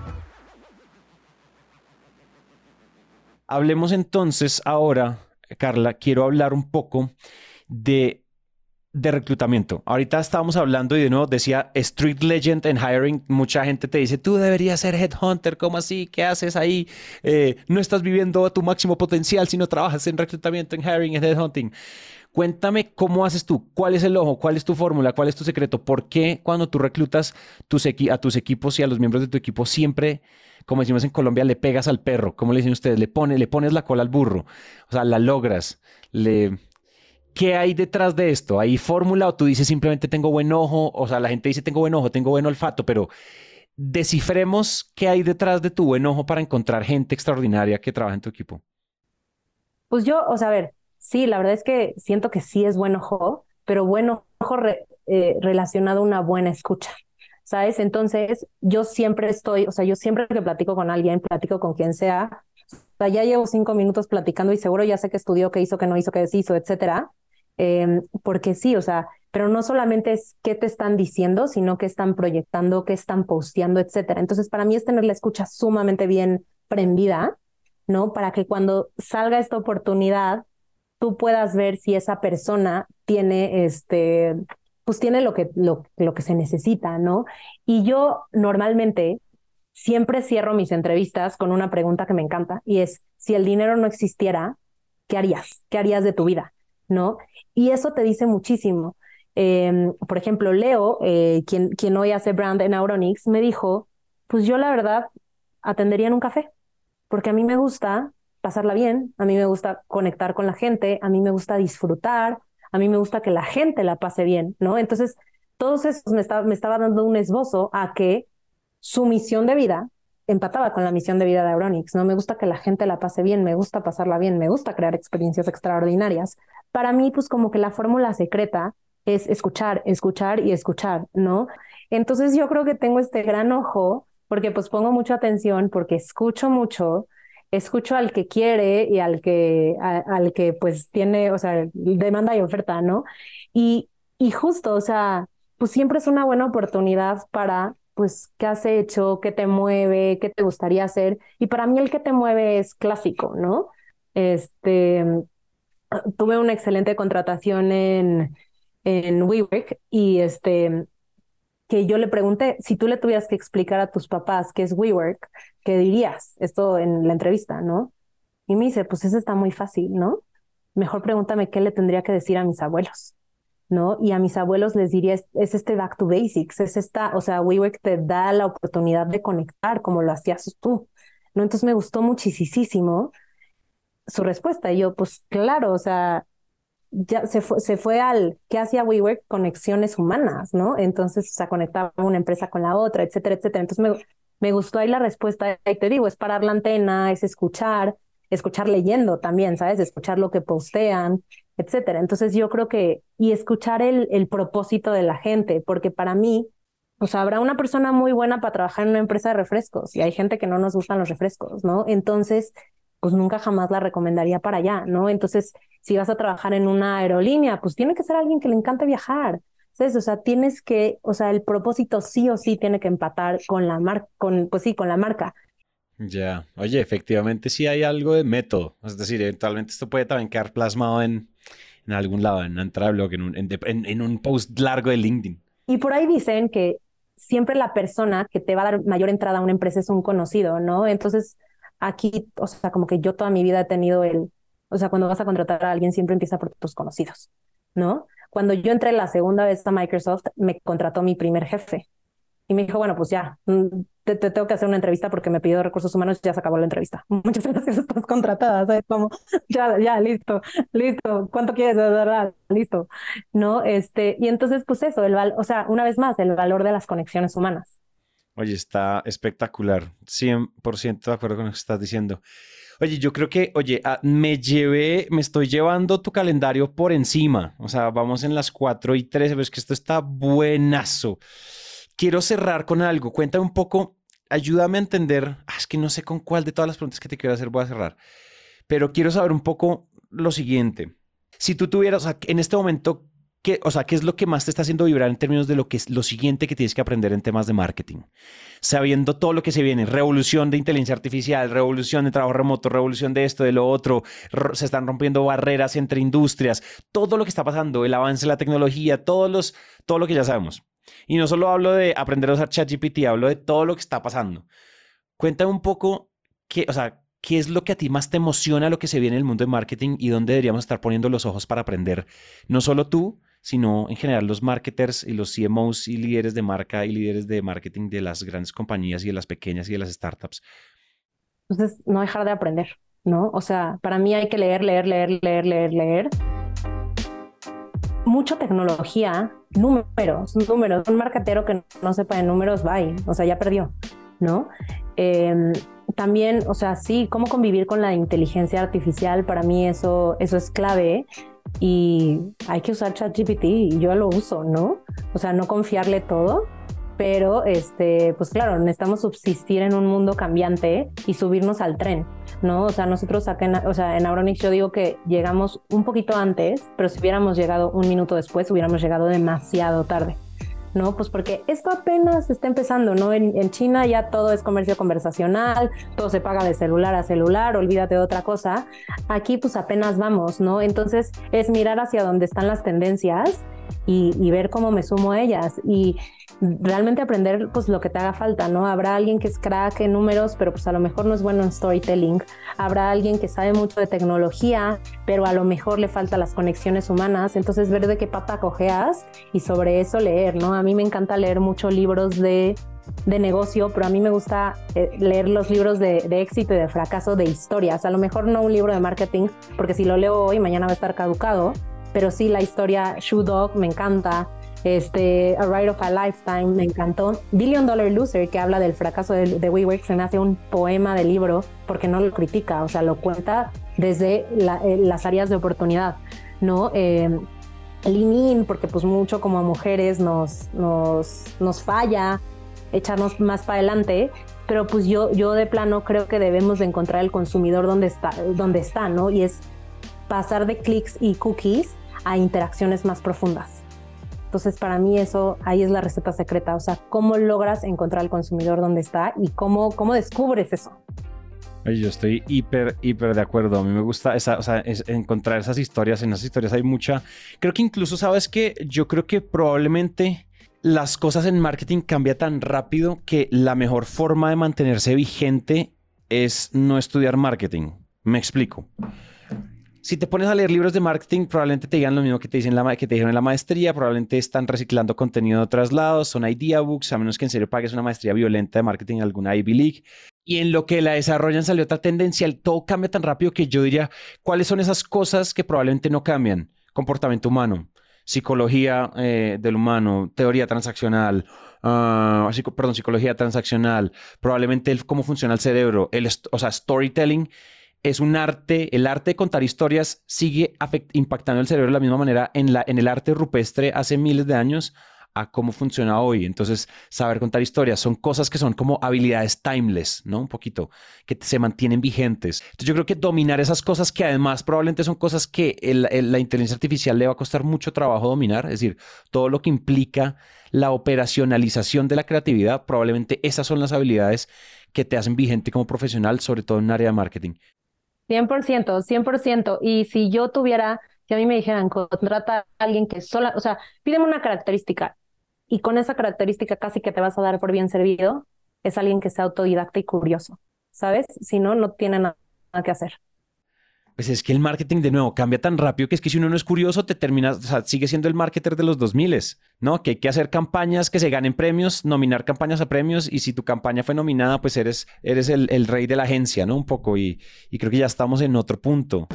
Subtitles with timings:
[3.48, 5.20] Hablemos entonces ahora,
[5.58, 7.12] Carla, quiero hablar un poco
[7.70, 8.27] de
[8.94, 9.84] de reclutamiento.
[9.86, 13.24] Ahorita estábamos hablando y de nuevo decía Street Legend en Hiring.
[13.28, 15.58] Mucha gente te dice, tú deberías ser Headhunter.
[15.58, 16.08] ¿Cómo así?
[16.08, 16.88] ¿Qué haces ahí?
[17.24, 21.16] Eh, no estás viviendo a tu máximo potencial si no trabajas en reclutamiento, en Hiring,
[21.16, 21.72] en Headhunting.
[22.32, 25.44] Cuéntame cómo haces tú, cuál es el ojo, cuál es tu fórmula, cuál es tu
[25.44, 29.38] secreto, por qué cuando tú reclutas a tus equipos y a los miembros de tu
[29.38, 30.22] equipo siempre,
[30.68, 33.08] como decimos en Colombia, le pegas al perro, como le dicen ustedes, le,
[33.38, 34.46] le pones la cola al burro,
[34.88, 35.82] o sea, la logras,
[36.12, 36.60] le,
[37.38, 38.60] ¿Qué hay detrás de esto?
[38.60, 40.90] ¿Hay fórmula o tú dices simplemente tengo buen ojo?
[40.96, 43.10] O sea, la gente dice tengo buen ojo, tengo buen olfato, pero
[43.76, 48.22] descifremos qué hay detrás de tu buen ojo para encontrar gente extraordinaria que trabaja en
[48.22, 48.64] tu equipo.
[49.88, 52.76] Pues yo, o sea, a ver, sí, la verdad es que siento que sí es
[52.76, 54.58] buen ojo, pero buen ojo
[55.06, 56.90] eh, relacionado a una buena escucha.
[57.44, 57.80] ¿Sabes?
[57.80, 61.94] Entonces, yo siempre estoy, o sea, yo siempre que platico con alguien, platico con quien
[61.94, 65.62] sea, o sea, ya llevo cinco minutos platicando y seguro ya sé qué estudió, qué
[65.62, 67.12] hizo, qué no hizo, qué deshizo, etcétera.
[67.58, 71.86] Em, porque sí, o sea, pero no solamente es qué te están diciendo, sino qué
[71.86, 74.20] están proyectando, qué están posteando, etcétera.
[74.22, 77.38] Entonces, para mí es tener la escucha sumamente bien prendida,
[77.88, 78.14] ¿no?
[78.14, 80.45] Para que cuando salga esta oportunidad,
[80.99, 84.36] tú puedas ver si esa persona tiene este,
[84.84, 87.26] pues tiene lo que, lo, lo que se necesita, ¿no?
[87.66, 89.20] Y yo normalmente
[89.74, 93.78] siempre cierro mis entrevistas con una pregunta que me encanta y es, si el dinero
[93.78, 94.58] no existiera,
[95.08, 95.64] ¿qué harías?
[95.70, 96.53] ¿Qué harías de tu vida?
[96.88, 97.18] ¿No?
[97.54, 98.96] Y eso te dice muchísimo.
[99.36, 103.88] Em, por ejemplo, Leo, eh, quien, quien hoy hace brand en Auronix, me dijo,
[104.28, 105.06] pues yo la verdad
[105.62, 106.50] atendería en un café,
[107.08, 108.12] porque a mí me gusta
[108.42, 112.40] pasarla bien, a mí me gusta conectar con la gente, a mí me gusta disfrutar,
[112.72, 114.78] a mí me gusta que la gente la pase bien, ¿no?
[114.78, 115.16] Entonces,
[115.58, 118.28] todos esos me, me estaba dando un esbozo a que
[118.80, 119.90] su misión de vida
[120.28, 122.06] empataba con la misión de vida de Auronix, ¿no?
[122.06, 124.94] Me gusta que la gente la pase bien, me gusta pasarla bien, me gusta crear
[124.94, 126.38] experiencias extraordinarias.
[126.72, 128.76] Para mí, pues como que la fórmula secreta
[129.06, 131.48] es escuchar, escuchar y escuchar, ¿no?
[131.90, 136.50] Entonces yo creo que tengo este gran ojo porque pues pongo mucha atención, porque escucho
[136.50, 137.08] mucho,
[137.52, 142.42] escucho al que quiere y al que, al que pues tiene, o sea, demanda y
[142.42, 143.06] oferta, ¿no?
[143.54, 148.66] Y, y justo, o sea, pues siempre es una buena oportunidad para pues, ¿qué has
[148.68, 149.22] hecho?
[149.22, 150.20] ¿Qué te mueve?
[150.22, 151.20] ¿Qué te gustaría hacer?
[151.39, 153.70] Y para mí el que te mueve es clásico, ¿no?
[154.16, 155.06] Este,
[156.18, 158.36] tuve una excelente contratación en,
[158.84, 160.86] en WeWork y este,
[161.70, 164.74] que yo le pregunté, si tú le tuvieras que explicar a tus papás qué es
[164.74, 165.30] WeWork,
[165.66, 166.36] ¿qué dirías?
[166.39, 167.93] Esto en la entrevista, ¿no?
[168.48, 170.22] Y me dice, pues eso está muy fácil, ¿no?
[170.76, 173.16] Mejor pregúntame qué le tendría que decir a mis abuelos.
[173.70, 173.97] ¿No?
[174.01, 177.41] Y a mis abuelos les diría, es, este back to basics, es esta, o sea,
[177.41, 180.88] WeWork te da la oportunidad de conectar como lo hacías tú,
[181.34, 181.43] ¿no?
[181.43, 183.11] Entonces me gustó muchísimo
[184.07, 184.72] su respuesta.
[184.72, 186.26] Y yo, pues claro, o sea,
[186.91, 189.22] ya se fue, se fue al, ¿qué hacía WeWork?
[189.28, 190.78] Conexiones humanas, ¿no?
[190.78, 193.61] Entonces, o sea, conectaba una empresa con la otra, etcétera, etcétera.
[193.61, 194.05] Entonces me,
[194.39, 197.95] me gustó ahí la respuesta, y te digo, es parar la antena, es escuchar,
[198.30, 199.80] escuchar leyendo también, ¿sabes?
[199.80, 201.24] Escuchar lo que postean,
[201.58, 201.99] etcétera.
[201.99, 206.47] Entonces yo creo que, y escuchar el, el propósito de la gente, porque para mí,
[206.99, 210.01] o sea, habrá una persona muy buena para trabajar en una empresa de refrescos y
[210.01, 211.86] hay gente que no nos gustan los refrescos, ¿no?
[211.88, 212.53] Entonces,
[212.99, 215.10] pues nunca jamás la recomendaría para allá, ¿no?
[215.10, 218.55] Entonces, si vas a trabajar en una aerolínea, pues tiene que ser alguien que le
[218.55, 219.39] encante viajar.
[219.72, 219.95] ¿Sabes?
[219.95, 223.68] O sea, tienes que, o sea, el propósito sí o sí tiene que empatar con
[223.68, 225.36] la marca, con, pues sí, con la marca.
[225.99, 228.76] Ya, oye, efectivamente sí hay algo de método.
[228.84, 231.30] Es decir, eventualmente esto puede también quedar plasmado en,
[231.88, 234.98] en algún lado, en una entrada de blog, en un, en, un post largo de
[234.98, 235.42] LinkedIn.
[235.68, 236.78] Y por ahí dicen que
[237.16, 240.02] siempre la persona que te va a dar mayor entrada a una empresa es un
[240.02, 240.86] conocido, ¿no?
[240.86, 241.38] Entonces,
[241.80, 244.32] aquí, o sea, como que yo toda mi vida he tenido el,
[244.70, 247.30] o sea, cuando vas a contratar a alguien siempre empieza por tus conocidos,
[247.74, 248.08] ¿no?
[248.30, 251.88] Cuando yo entré la segunda vez a Microsoft, me contrató mi primer jefe.
[252.48, 253.68] Y me dijo, bueno, pues ya, mm,
[254.04, 256.64] te, tengo que hacer una entrevista porque me pidió recursos humanos, ya se acabó la
[256.64, 257.06] entrevista.
[257.10, 258.84] Muchas gracias, estás contratada, ¿sabes?
[258.88, 259.10] Como,
[259.50, 260.41] ya, ya, listo,
[260.72, 262.34] listo, ¿cuánto quieres dar?
[262.50, 262.88] Listo,
[263.34, 263.64] ¿no?
[263.64, 266.88] Este, y entonces, pues eso, el o sea, una vez más, el valor de las
[266.88, 267.80] conexiones humanas.
[268.36, 272.22] Oye, está espectacular, 100% de acuerdo con lo que estás diciendo.
[272.80, 277.56] Oye, yo creo que, oye, ah, me llevé, me estoy llevando tu calendario por encima.
[277.58, 281.18] O sea, vamos en las 4 y 13, ves que esto está buenazo
[281.98, 283.12] quiero cerrar con algo.
[283.12, 283.98] Cuéntame un poco,
[284.30, 285.38] ayúdame a entender.
[285.48, 287.50] Ah, es que no sé con cuál de todas las preguntas que te quiero hacer
[287.50, 287.98] voy a cerrar.
[288.68, 290.95] Pero quiero saber un poco lo siguiente.
[291.38, 293.06] Si tú tuvieras, o sea, en este momento,
[293.41, 295.56] ¿qué, o sea, ¿qué es lo que más te está haciendo vibrar en términos de
[295.56, 298.02] lo que es lo siguiente que tienes que aprender en temas de marketing?
[298.60, 303.14] Sabiendo todo lo que se viene, revolución de inteligencia artificial, revolución de trabajo remoto, revolución
[303.14, 304.04] de esto, de lo otro,
[304.54, 308.38] se están rompiendo barreras entre industrias, todo lo que está pasando, el avance de la
[308.38, 310.64] tecnología, todos los, todo lo que ya sabemos.
[311.08, 314.02] Y no solo hablo de aprender a usar ChatGPT, hablo de todo lo que está
[314.02, 314.46] pasando.
[315.18, 316.12] Cuéntame un poco
[316.48, 319.00] qué, o sea, qué es lo que a ti más te emociona lo que se
[319.00, 322.06] viene en el mundo de marketing y dónde deberíamos estar poniendo los ojos para aprender,
[322.48, 326.86] no solo tú, sino en general los marketers y los CMOs y líderes de marca
[326.86, 329.92] y líderes de marketing de las grandes compañías y de las pequeñas y de las
[329.92, 330.42] startups.
[331.50, 333.30] Entonces, no dejar de aprender, ¿no?
[333.34, 336.10] O sea, para mí hay que leer, leer, leer, leer, leer, leer
[338.08, 340.88] mucha tecnología, números, números.
[340.88, 343.72] Un marketero que no sepa de números, bye, o sea, ya perdió,
[344.20, 344.50] ¿no?
[344.95, 345.54] Em,
[345.95, 350.52] también, o sea, sí, cómo convivir con la inteligencia artificial, para mí eso, eso es
[350.52, 351.06] clave
[351.60, 354.80] y hay que usar ChatGPT y yo lo uso, ¿no?
[355.14, 356.43] O sea, no confiarle todo,
[356.98, 362.06] pero este, pues claro, necesitamos subsistir en un mundo cambiante y subirnos al tren,
[362.41, 362.64] ¿no?
[362.64, 366.16] O sea, nosotros acá en, o sea, en Auronix yo digo que llegamos un poquito
[366.16, 370.18] antes, pero si hubiéramos llegado un minuto después, hubiéramos llegado demasiado tarde.
[370.74, 370.95] ¿no?
[370.95, 373.12] Pues porque esto apenas está empezando, ¿no?
[373.12, 377.58] En, en, China ya todo es comercio conversacional, todo se paga de celular a celular,
[377.58, 378.68] olvídate de otra cosa.
[379.08, 380.62] Aquí pues apenas vamos, ¿no?
[380.62, 383.43] Entonces es mirar hacia dónde están las tendencias
[383.86, 385.61] y, ver cómo me sumo a ellas.
[385.63, 385.95] Y
[386.41, 388.68] realmente aprender pues lo que te haga falta, ¿no?
[388.68, 391.43] Habrá alguien que es crack en números, pero pues a lo mejor no es bueno
[391.43, 392.22] en storytelling.
[392.57, 396.89] Habrá alguien que sabe mucho de tecnología, pero a lo mejor le falta las conexiones
[396.89, 397.36] humanas.
[397.36, 400.53] Entonces ver de qué pata cojeas y sobre eso leer, ¿no?
[400.53, 402.55] A mí me encanta leer muchos libros de,
[403.05, 406.57] de negocio, pero a mí me gusta eh, leer los libros de, de, éxito y
[406.57, 407.86] de fracaso de historias.
[407.86, 410.72] A lo mejor no un libro de marketing, porque si lo leo hoy, mañana va
[410.72, 411.53] a estar caducado,
[411.98, 414.30] pero sí la historia Shoe Dog me encanta,
[414.64, 417.20] este, A Ride of a Lifetime, me encantó.
[417.32, 421.06] Billion Dollar Loser, que habla del fracaso de, de WeWork, se me un poema de
[421.06, 425.95] libro porque no lo critica, o sea, lo cuenta desde eh, las áreas de oportunidad,
[426.39, 426.70] ¿no?
[426.76, 427.20] Eh,
[427.84, 432.22] Lean porque pues mucho como mujeres nos, nos, nos falla
[432.74, 434.12] echarnos más para adelante,
[434.45, 438.12] pero pues yo, yo de plano creo que debemos de encontrar el consumidor donde está,
[438.36, 439.10] donde está, ¿no?
[439.10, 439.39] Y es
[440.08, 441.77] pasar de clics y cookies
[442.08, 443.64] a interacciones más profundas.
[444.26, 448.10] Entonces, para mí eso, ahí es la receta secreta, o sea, cómo logras encontrar al
[448.10, 450.72] consumidor donde está y cómo, cómo descubres eso.
[451.66, 453.60] Yo estoy hiper, hiper de acuerdo.
[453.60, 456.01] A mí me gusta esa, o sea, encontrar esas historias.
[456.01, 457.03] En esas historias hay mucha.
[457.39, 460.28] Creo que incluso, sabes que yo creo que probablemente
[460.62, 465.74] las cosas en marketing cambian tan rápido que la mejor forma de mantenerse vigente
[466.08, 467.72] es no estudiar marketing.
[468.03, 468.70] Me explico.
[469.82, 472.38] Si te pones a leer libros de marketing, probablemente te digan lo mismo que te,
[472.38, 476.10] dicen la, que te dijeron en la maestría, probablemente están reciclando contenido de otros lados,
[476.10, 479.04] son idea books, a menos que en serio pagues una maestría violenta de marketing en
[479.04, 479.84] alguna Ivy League.
[480.26, 483.64] Y en lo que la desarrollan salió otra tendencia, todo cambia tan rápido que yo
[483.64, 483.90] diría,
[484.24, 486.52] ¿cuáles son esas cosas que probablemente no cambian?
[486.74, 487.70] Comportamiento humano,
[488.04, 491.26] psicología eh, del humano, teoría transaccional,
[491.64, 497.30] uh, perdón, psicología transaccional, probablemente cómo funciona el cerebro, el, o sea, storytelling
[497.84, 500.54] es un arte, el arte de contar historias sigue
[500.94, 504.28] impactando el cerebro de la misma manera en, la, en el arte rupestre hace miles
[504.28, 504.74] de años
[505.14, 506.26] a cómo funciona hoy.
[506.26, 510.20] Entonces, saber contar historias son cosas que son como habilidades timeless, ¿no?
[510.20, 510.70] Un poquito,
[511.06, 512.42] que se mantienen vigentes.
[512.42, 516.56] Entonces, yo creo que dominar esas cosas que además probablemente son cosas que la inteligencia
[516.56, 518.78] artificial le va a costar mucho trabajo dominar, es decir,
[519.12, 520.18] todo lo que implica
[520.52, 524.30] la operacionalización de la creatividad, probablemente esas son las habilidades
[524.72, 527.34] que te hacen vigente como profesional, sobre todo en un área de marketing.
[528.08, 529.60] 100%, 100%.
[529.62, 533.39] Y si yo tuviera, si a mí me dijeran, contrata a alguien que sola, o
[533.39, 534.97] sea, pídeme una característica
[535.47, 538.28] y con esa característica casi que te vas a dar por bien servido,
[538.64, 540.39] es alguien que sea autodidacta y curioso,
[540.72, 541.05] ¿sabes?
[541.22, 542.18] Si no, no tiene nada
[542.64, 542.93] que hacer.
[543.98, 546.30] Pues es que el marketing de nuevo cambia tan rápido que es que si uno
[546.30, 549.20] no es curioso te terminas, o sea, sigue siendo el marketer de los 2000,
[549.60, 549.82] ¿no?
[549.82, 553.34] Que hay que hacer campañas que se ganen premios, nominar campañas a premios y si
[553.34, 556.56] tu campaña fue nominada, pues eres, eres el, rey de la agencia, ¿no?
[556.56, 557.20] Un poco y,
[557.58, 559.08] creo que ya estamos en otro punto.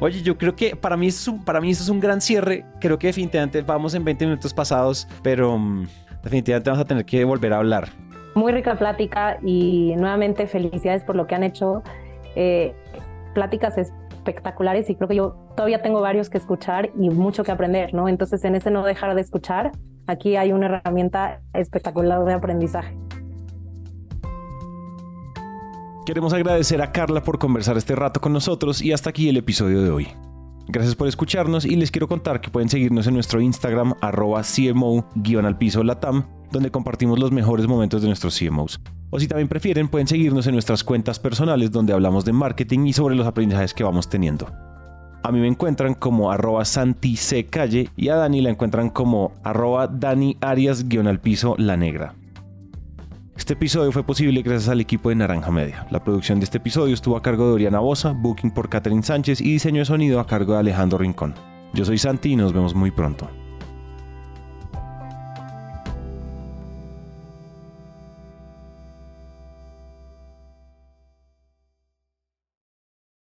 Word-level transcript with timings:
Oye, 0.00 0.22
yo 0.22 0.38
creo 0.38 0.56
que 0.56 0.74
para 0.74 0.96
mí, 0.96 1.08
es 1.08 1.30
para 1.44 1.60
mí 1.60 1.72
es 1.72 1.86
un 1.90 2.00
gran 2.00 2.22
cierre. 2.22 2.64
Creo 2.80 2.98
que 2.98 3.08
definitivamente 3.08 3.60
vamos 3.60 3.92
en 3.92 4.04
20 4.06 4.24
minutos 4.24 4.54
pasados, 4.54 5.06
pero 5.22 5.58
mm, 5.58 5.86
definitivamente 6.22 6.70
vamos 6.70 6.82
a 6.82 6.88
tener 6.88 7.04
que 7.04 7.22
volver 7.24 7.52
a 7.52 7.58
hablar. 7.58 7.90
Muy 8.34 8.52
rica 8.52 8.78
plática 8.78 9.38
y 9.44 9.92
nuevamente 9.98 10.46
felicidades 10.46 11.04
por 11.04 11.14
lo 11.14 11.26
que 11.26 11.34
han 11.34 11.42
hecho. 11.42 11.82
Eh, 12.36 12.74
pláticas 13.34 13.78
espectaculares 13.78 14.90
y 14.90 14.96
creo 14.96 15.08
que 15.08 15.16
yo 15.16 15.30
todavía 15.56 15.82
tengo 15.82 16.00
varios 16.00 16.30
que 16.30 16.38
escuchar 16.38 16.90
y 16.98 17.10
mucho 17.10 17.44
que 17.44 17.52
aprender, 17.52 17.94
¿no? 17.94 18.08
Entonces, 18.08 18.44
en 18.44 18.54
ese 18.54 18.70
no 18.70 18.84
dejar 18.84 19.14
de 19.14 19.20
escuchar, 19.20 19.72
aquí 20.06 20.36
hay 20.36 20.52
una 20.52 20.66
herramienta 20.66 21.40
espectacular 21.54 22.24
de 22.24 22.32
aprendizaje. 22.34 22.96
Queremos 26.06 26.32
agradecer 26.32 26.82
a 26.82 26.92
Carla 26.92 27.22
por 27.22 27.38
conversar 27.38 27.76
este 27.76 27.94
rato 27.94 28.20
con 28.20 28.32
nosotros 28.32 28.82
y 28.82 28.92
hasta 28.92 29.10
aquí 29.10 29.28
el 29.28 29.36
episodio 29.36 29.82
de 29.82 29.90
hoy. 29.90 30.08
Gracias 30.72 30.94
por 30.94 31.08
escucharnos 31.08 31.64
y 31.64 31.74
les 31.74 31.90
quiero 31.90 32.06
contar 32.06 32.40
que 32.40 32.48
pueden 32.48 32.68
seguirnos 32.68 33.08
en 33.08 33.14
nuestro 33.14 33.40
Instagram 33.40 33.94
arroba 34.00 34.42
CMO-al 34.42 35.58
piso 35.58 35.82
latam, 35.82 36.26
donde 36.52 36.70
compartimos 36.70 37.18
los 37.18 37.32
mejores 37.32 37.66
momentos 37.66 38.02
de 38.02 38.06
nuestros 38.06 38.38
CMOs. 38.38 38.80
O 39.10 39.18
si 39.18 39.26
también 39.26 39.48
prefieren, 39.48 39.88
pueden 39.88 40.06
seguirnos 40.06 40.46
en 40.46 40.52
nuestras 40.52 40.84
cuentas 40.84 41.18
personales 41.18 41.72
donde 41.72 41.92
hablamos 41.92 42.24
de 42.24 42.32
marketing 42.32 42.86
y 42.86 42.92
sobre 42.92 43.16
los 43.16 43.26
aprendizajes 43.26 43.74
que 43.74 43.82
vamos 43.82 44.08
teniendo. 44.08 44.46
A 45.24 45.32
mí 45.32 45.40
me 45.40 45.48
encuentran 45.48 45.94
como 45.94 46.30
arroba 46.30 46.62
y 46.62 48.08
a 48.08 48.14
Dani 48.14 48.40
la 48.40 48.50
encuentran 48.50 48.90
como 48.90 49.32
arroba 49.42 49.90
La 51.58 51.76
Negra. 51.76 52.14
Este 53.36 53.54
episodio 53.54 53.92
fue 53.92 54.02
posible 54.02 54.42
gracias 54.42 54.68
al 54.68 54.80
equipo 54.80 55.08
de 55.08 55.14
Naranja 55.14 55.50
Media. 55.50 55.86
La 55.90 56.02
producción 56.02 56.40
de 56.40 56.44
este 56.44 56.58
episodio 56.58 56.94
estuvo 56.94 57.16
a 57.16 57.22
cargo 57.22 57.46
de 57.46 57.54
Oriana 57.54 57.78
Bosa, 57.78 58.12
booking 58.12 58.50
por 58.50 58.68
Catherine 58.68 59.02
Sánchez 59.02 59.40
y 59.40 59.52
diseño 59.52 59.80
de 59.80 59.86
sonido 59.86 60.20
a 60.20 60.26
cargo 60.26 60.54
de 60.54 60.60
Alejandro 60.60 60.98
Rincón. 60.98 61.34
Yo 61.72 61.84
soy 61.84 61.98
Santi 61.98 62.32
y 62.32 62.36
nos 62.36 62.52
vemos 62.52 62.74
muy 62.74 62.90
pronto. 62.90 63.30